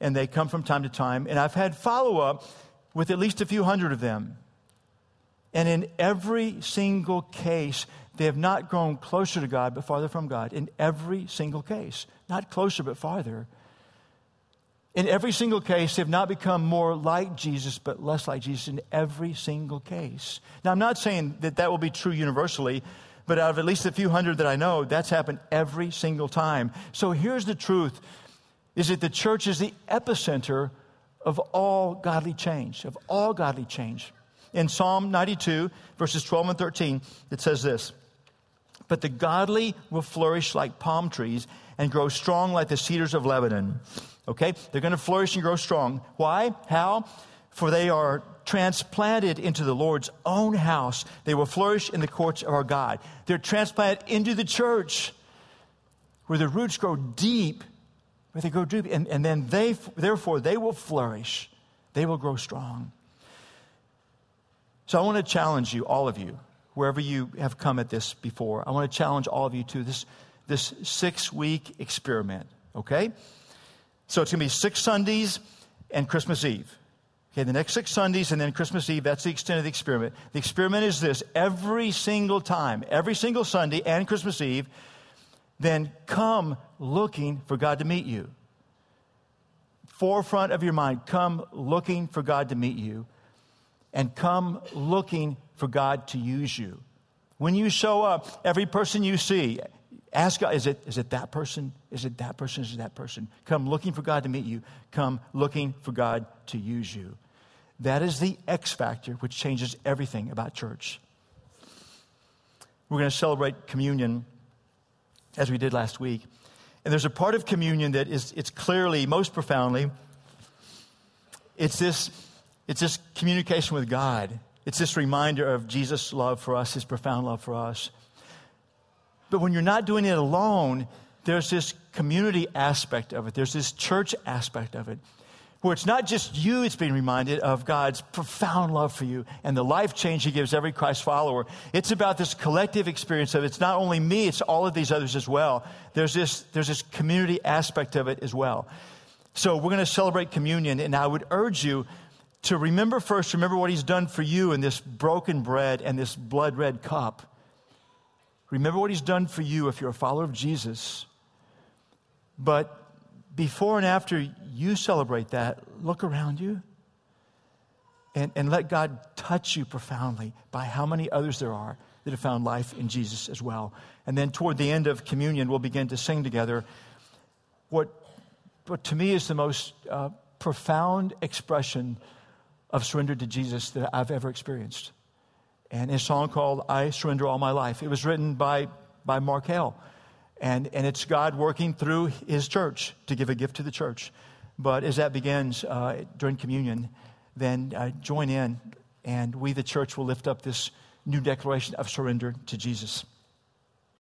and 0.00 0.14
they 0.14 0.26
come 0.26 0.48
from 0.48 0.62
time 0.62 0.82
to 0.82 0.88
time. 0.88 1.26
And 1.28 1.38
I've 1.38 1.54
had 1.54 1.76
follow 1.76 2.18
up 2.18 2.44
with 2.94 3.10
at 3.10 3.18
least 3.18 3.40
a 3.40 3.46
few 3.46 3.64
hundred 3.64 3.92
of 3.92 4.00
them. 4.00 4.38
And 5.52 5.68
in 5.68 5.88
every 5.98 6.60
single 6.60 7.22
case, 7.22 7.86
they 8.16 8.26
have 8.26 8.36
not 8.36 8.68
grown 8.68 8.96
closer 8.96 9.40
to 9.40 9.46
God, 9.46 9.74
but 9.74 9.84
farther 9.84 10.08
from 10.08 10.28
God. 10.28 10.52
In 10.52 10.68
every 10.78 11.26
single 11.28 11.62
case. 11.62 12.06
Not 12.28 12.50
closer, 12.50 12.82
but 12.82 12.98
farther. 12.98 13.46
In 14.94 15.06
every 15.08 15.32
single 15.32 15.60
case, 15.60 15.96
they 15.96 16.00
have 16.00 16.08
not 16.08 16.28
become 16.28 16.64
more 16.64 16.94
like 16.94 17.36
Jesus, 17.36 17.78
but 17.78 18.02
less 18.02 18.26
like 18.26 18.42
Jesus 18.42 18.68
in 18.68 18.80
every 18.90 19.34
single 19.34 19.80
case. 19.80 20.40
Now, 20.64 20.72
I'm 20.72 20.78
not 20.78 20.96
saying 20.96 21.36
that 21.40 21.56
that 21.56 21.70
will 21.70 21.78
be 21.78 21.90
true 21.90 22.12
universally, 22.12 22.82
but 23.26 23.38
out 23.38 23.50
of 23.50 23.58
at 23.58 23.64
least 23.64 23.86
a 23.86 23.92
few 23.92 24.08
hundred 24.08 24.38
that 24.38 24.46
I 24.46 24.56
know, 24.56 24.84
that's 24.84 25.10
happened 25.10 25.40
every 25.50 25.90
single 25.90 26.28
time. 26.28 26.72
So 26.92 27.10
here's 27.10 27.44
the 27.44 27.54
truth 27.54 28.00
is 28.74 28.88
that 28.88 29.00
the 29.00 29.08
church 29.08 29.46
is 29.46 29.58
the 29.58 29.74
epicenter 29.88 30.70
of 31.24 31.38
all 31.38 31.94
godly 31.94 32.34
change, 32.34 32.84
of 32.84 32.96
all 33.08 33.34
godly 33.34 33.64
change. 33.64 34.12
In 34.52 34.68
Psalm 34.68 35.10
92, 35.10 35.70
verses 35.98 36.22
12 36.22 36.50
and 36.50 36.58
13, 36.58 37.02
it 37.30 37.40
says 37.40 37.62
this 37.62 37.92
But 38.86 39.00
the 39.00 39.08
godly 39.08 39.74
will 39.90 40.02
flourish 40.02 40.54
like 40.54 40.78
palm 40.78 41.10
trees 41.10 41.46
and 41.78 41.90
grow 41.90 42.08
strong 42.08 42.52
like 42.52 42.68
the 42.68 42.76
cedars 42.76 43.12
of 43.12 43.26
Lebanon. 43.26 43.80
Okay? 44.28 44.54
They're 44.70 44.80
going 44.80 44.92
to 44.92 44.98
flourish 44.98 45.34
and 45.34 45.42
grow 45.42 45.56
strong. 45.56 46.00
Why? 46.16 46.54
How? 46.68 47.06
For 47.50 47.70
they 47.70 47.90
are 47.90 48.22
transplanted 48.46 49.38
into 49.38 49.64
the 49.64 49.74
Lord's 49.74 50.08
own 50.24 50.54
house. 50.54 51.04
They 51.24 51.34
will 51.34 51.46
flourish 51.46 51.90
in 51.90 52.00
the 52.00 52.08
courts 52.08 52.42
of 52.42 52.48
our 52.48 52.64
God. 52.64 53.00
They're 53.26 53.38
transplanted 53.38 54.08
into 54.08 54.34
the 54.34 54.44
church 54.44 55.12
where 56.26 56.38
the 56.38 56.48
roots 56.48 56.78
grow 56.78 56.96
deep 56.96 57.62
where 58.36 58.42
they 58.42 58.50
grow 58.50 58.66
deep, 58.66 58.84
and, 58.90 59.08
and 59.08 59.24
then 59.24 59.46
they, 59.46 59.72
therefore, 59.96 60.40
they 60.40 60.58
will 60.58 60.74
flourish. 60.74 61.48
They 61.94 62.04
will 62.04 62.18
grow 62.18 62.36
strong. 62.36 62.92
So 64.84 64.98
I 64.98 65.02
want 65.06 65.16
to 65.16 65.22
challenge 65.22 65.72
you, 65.72 65.86
all 65.86 66.06
of 66.06 66.18
you, 66.18 66.38
wherever 66.74 67.00
you 67.00 67.30
have 67.38 67.56
come 67.56 67.78
at 67.78 67.88
this 67.88 68.12
before. 68.12 68.62
I 68.68 68.72
want 68.72 68.92
to 68.92 68.94
challenge 68.94 69.26
all 69.26 69.46
of 69.46 69.54
you 69.54 69.64
to 69.64 69.82
this, 69.82 70.04
this 70.48 70.74
six 70.82 71.32
week 71.32 71.76
experiment, 71.78 72.46
okay? 72.74 73.10
So 74.06 74.20
it's 74.20 74.32
going 74.32 74.40
to 74.40 74.44
be 74.44 74.50
six 74.50 74.80
Sundays 74.80 75.40
and 75.90 76.06
Christmas 76.06 76.44
Eve. 76.44 76.70
Okay, 77.36 77.44
the 77.44 77.52
next 77.52 77.74
six 77.74 77.90
Sundays 77.90 78.32
and 78.32 78.40
then 78.40 78.50
Christmas 78.50 78.88
Eve, 78.88 79.02
that's 79.02 79.24
the 79.24 79.30
extent 79.30 79.58
of 79.58 79.64
the 79.64 79.68
experiment. 79.68 80.14
The 80.32 80.38
experiment 80.38 80.84
is 80.84 81.02
this 81.02 81.22
every 81.34 81.90
single 81.90 82.40
time, 82.40 82.82
every 82.88 83.14
single 83.14 83.44
Sunday 83.44 83.82
and 83.84 84.08
Christmas 84.08 84.40
Eve, 84.40 84.66
then 85.60 85.92
come 86.06 86.56
looking 86.78 87.42
for 87.44 87.58
God 87.58 87.80
to 87.80 87.84
meet 87.84 88.06
you. 88.06 88.30
Forefront 89.84 90.50
of 90.52 90.62
your 90.62 90.72
mind, 90.72 91.04
come 91.04 91.44
looking 91.52 92.08
for 92.08 92.22
God 92.22 92.48
to 92.48 92.54
meet 92.54 92.78
you 92.78 93.04
and 93.92 94.14
come 94.14 94.62
looking 94.72 95.36
for 95.56 95.68
God 95.68 96.08
to 96.08 96.18
use 96.18 96.58
you. 96.58 96.80
When 97.36 97.54
you 97.54 97.68
show 97.68 98.00
up, 98.00 98.40
every 98.46 98.64
person 98.64 99.04
you 99.04 99.18
see, 99.18 99.60
ask 100.10 100.40
God, 100.40 100.54
is 100.54 100.66
it, 100.66 100.82
is 100.86 100.96
it 100.96 101.10
that 101.10 101.32
person? 101.32 101.74
Is 101.90 102.06
it 102.06 102.16
that 102.16 102.38
person? 102.38 102.62
Is 102.62 102.72
it 102.72 102.78
that 102.78 102.94
person? 102.94 103.28
Come 103.44 103.68
looking 103.68 103.92
for 103.92 104.00
God 104.00 104.22
to 104.22 104.30
meet 104.30 104.46
you. 104.46 104.62
Come 104.90 105.20
looking 105.34 105.74
for 105.82 105.92
God 105.92 106.24
to 106.46 106.56
use 106.56 106.96
you. 106.96 107.14
That 107.80 108.02
is 108.02 108.20
the 108.20 108.38
X 108.48 108.72
factor 108.72 109.12
which 109.14 109.36
changes 109.36 109.76
everything 109.84 110.30
about 110.30 110.54
church. 110.54 111.00
We're 112.88 112.98
going 112.98 113.10
to 113.10 113.16
celebrate 113.16 113.66
communion 113.66 114.24
as 115.36 115.50
we 115.50 115.58
did 115.58 115.72
last 115.72 116.00
week. 116.00 116.22
And 116.84 116.92
there's 116.92 117.04
a 117.04 117.10
part 117.10 117.34
of 117.34 117.44
communion 117.44 117.92
that 117.92 118.08
is 118.08 118.32
it's 118.36 118.50
clearly, 118.50 119.06
most 119.06 119.34
profoundly, 119.34 119.90
it's 121.56 121.78
this, 121.78 122.10
it's 122.68 122.80
this 122.80 122.98
communication 123.14 123.74
with 123.74 123.88
God. 123.88 124.38
It's 124.64 124.78
this 124.78 124.96
reminder 124.96 125.52
of 125.52 125.66
Jesus' 125.66 126.12
love 126.12 126.40
for 126.40 126.56
us, 126.56 126.74
his 126.74 126.84
profound 126.84 127.26
love 127.26 127.40
for 127.40 127.54
us. 127.54 127.90
But 129.30 129.40
when 129.40 129.52
you're 129.52 129.62
not 129.62 129.84
doing 129.84 130.04
it 130.04 130.16
alone, 130.16 130.86
there's 131.24 131.50
this 131.50 131.74
community 131.92 132.46
aspect 132.54 133.12
of 133.12 133.26
it, 133.26 133.34
there's 133.34 133.52
this 133.52 133.72
church 133.72 134.14
aspect 134.24 134.74
of 134.74 134.88
it 134.88 134.98
where 135.60 135.72
it's 135.72 135.86
not 135.86 136.06
just 136.06 136.36
you 136.36 136.62
it's 136.62 136.76
being 136.76 136.92
reminded 136.92 137.40
of 137.40 137.64
God's 137.64 138.00
profound 138.00 138.72
love 138.72 138.92
for 138.92 139.04
you 139.04 139.24
and 139.42 139.56
the 139.56 139.64
life 139.64 139.94
change 139.94 140.24
He 140.24 140.30
gives 140.30 140.54
every 140.54 140.72
Christ 140.72 141.02
follower. 141.02 141.46
It's 141.72 141.90
about 141.90 142.18
this 142.18 142.34
collective 142.34 142.88
experience 142.88 143.34
of 143.34 143.44
it's 143.44 143.60
not 143.60 143.76
only 143.76 143.98
me, 143.98 144.28
it's 144.28 144.42
all 144.42 144.66
of 144.66 144.74
these 144.74 144.92
others 144.92 145.16
as 145.16 145.28
well. 145.28 145.64
There's 145.94 146.14
this, 146.14 146.42
there's 146.52 146.68
this 146.68 146.82
community 146.82 147.42
aspect 147.44 147.96
of 147.96 148.08
it 148.08 148.20
as 148.22 148.34
well. 148.34 148.68
So 149.34 149.56
we're 149.56 149.70
going 149.70 149.78
to 149.78 149.86
celebrate 149.86 150.30
communion, 150.30 150.80
and 150.80 150.96
I 150.96 151.06
would 151.06 151.24
urge 151.30 151.62
you 151.64 151.86
to 152.42 152.56
remember 152.56 153.00
first, 153.00 153.34
remember 153.34 153.56
what 153.56 153.70
He's 153.70 153.82
done 153.82 154.06
for 154.06 154.22
you 154.22 154.52
in 154.52 154.60
this 154.60 154.80
broken 154.80 155.42
bread 155.42 155.82
and 155.82 155.98
this 155.98 156.14
blood 156.14 156.56
red 156.56 156.82
cup. 156.82 157.34
Remember 158.50 158.78
what 158.78 158.90
He's 158.90 159.00
done 159.00 159.26
for 159.26 159.42
you 159.42 159.68
if 159.68 159.80
you're 159.80 159.90
a 159.90 159.94
follower 159.94 160.24
of 160.24 160.32
Jesus. 160.32 161.06
But 162.38 162.85
before 163.36 163.76
and 163.76 163.86
after 163.86 164.26
you 164.52 164.74
celebrate 164.74 165.28
that, 165.28 165.62
look 165.82 166.02
around 166.02 166.40
you 166.40 166.62
and, 168.14 168.32
and 168.34 168.50
let 168.50 168.68
God 168.68 168.98
touch 169.14 169.56
you 169.56 169.66
profoundly 169.66 170.32
by 170.50 170.64
how 170.64 170.86
many 170.86 171.12
others 171.12 171.38
there 171.38 171.52
are 171.52 171.76
that 172.04 172.10
have 172.12 172.20
found 172.20 172.44
life 172.44 172.72
in 172.78 172.88
Jesus 172.88 173.28
as 173.28 173.42
well. 173.42 173.74
And 174.06 174.16
then 174.16 174.30
toward 174.30 174.56
the 174.56 174.72
end 174.72 174.86
of 174.86 175.04
communion, 175.04 175.48
we'll 175.48 175.58
begin 175.58 175.88
to 175.88 175.96
sing 175.96 176.24
together 176.24 176.64
what, 177.68 177.88
what 178.66 178.84
to 178.84 178.96
me 178.96 179.12
is 179.12 179.28
the 179.28 179.34
most 179.34 179.74
uh, 179.90 180.08
profound 180.38 181.12
expression 181.20 181.98
of 182.70 182.84
surrender 182.86 183.14
to 183.14 183.26
Jesus 183.26 183.70
that 183.70 183.90
I've 183.92 184.10
ever 184.10 184.30
experienced. 184.30 184.92
And 185.70 185.90
a 185.90 185.98
song 185.98 186.28
called 186.28 186.64
I 186.68 186.90
Surrender 186.90 187.26
All 187.26 187.38
My 187.38 187.50
Life. 187.50 187.82
It 187.82 187.88
was 187.88 188.06
written 188.06 188.34
by, 188.34 188.68
by 189.04 189.18
Mark 189.18 189.46
Hale. 189.46 189.76
And, 190.40 190.68
and 190.72 190.86
it's 190.86 191.04
God 191.04 191.36
working 191.36 191.72
through 191.74 192.06
his 192.26 192.48
church 192.48 192.94
to 193.06 193.14
give 193.14 193.30
a 193.30 193.34
gift 193.34 193.56
to 193.56 193.62
the 193.62 193.70
church. 193.70 194.12
But 194.58 194.84
as 194.84 194.96
that 194.96 195.12
begins 195.12 195.64
uh, 195.64 196.04
during 196.16 196.36
communion, 196.36 196.88
then 197.36 197.72
uh, 197.76 197.90
join 198.00 198.30
in, 198.30 198.60
and 199.04 199.34
we, 199.34 199.52
the 199.52 199.62
church, 199.62 199.96
will 199.96 200.06
lift 200.06 200.26
up 200.26 200.42
this 200.42 200.70
new 201.04 201.20
declaration 201.20 201.74
of 201.76 201.88
surrender 201.88 202.34
to 202.46 202.56
Jesus. 202.56 203.04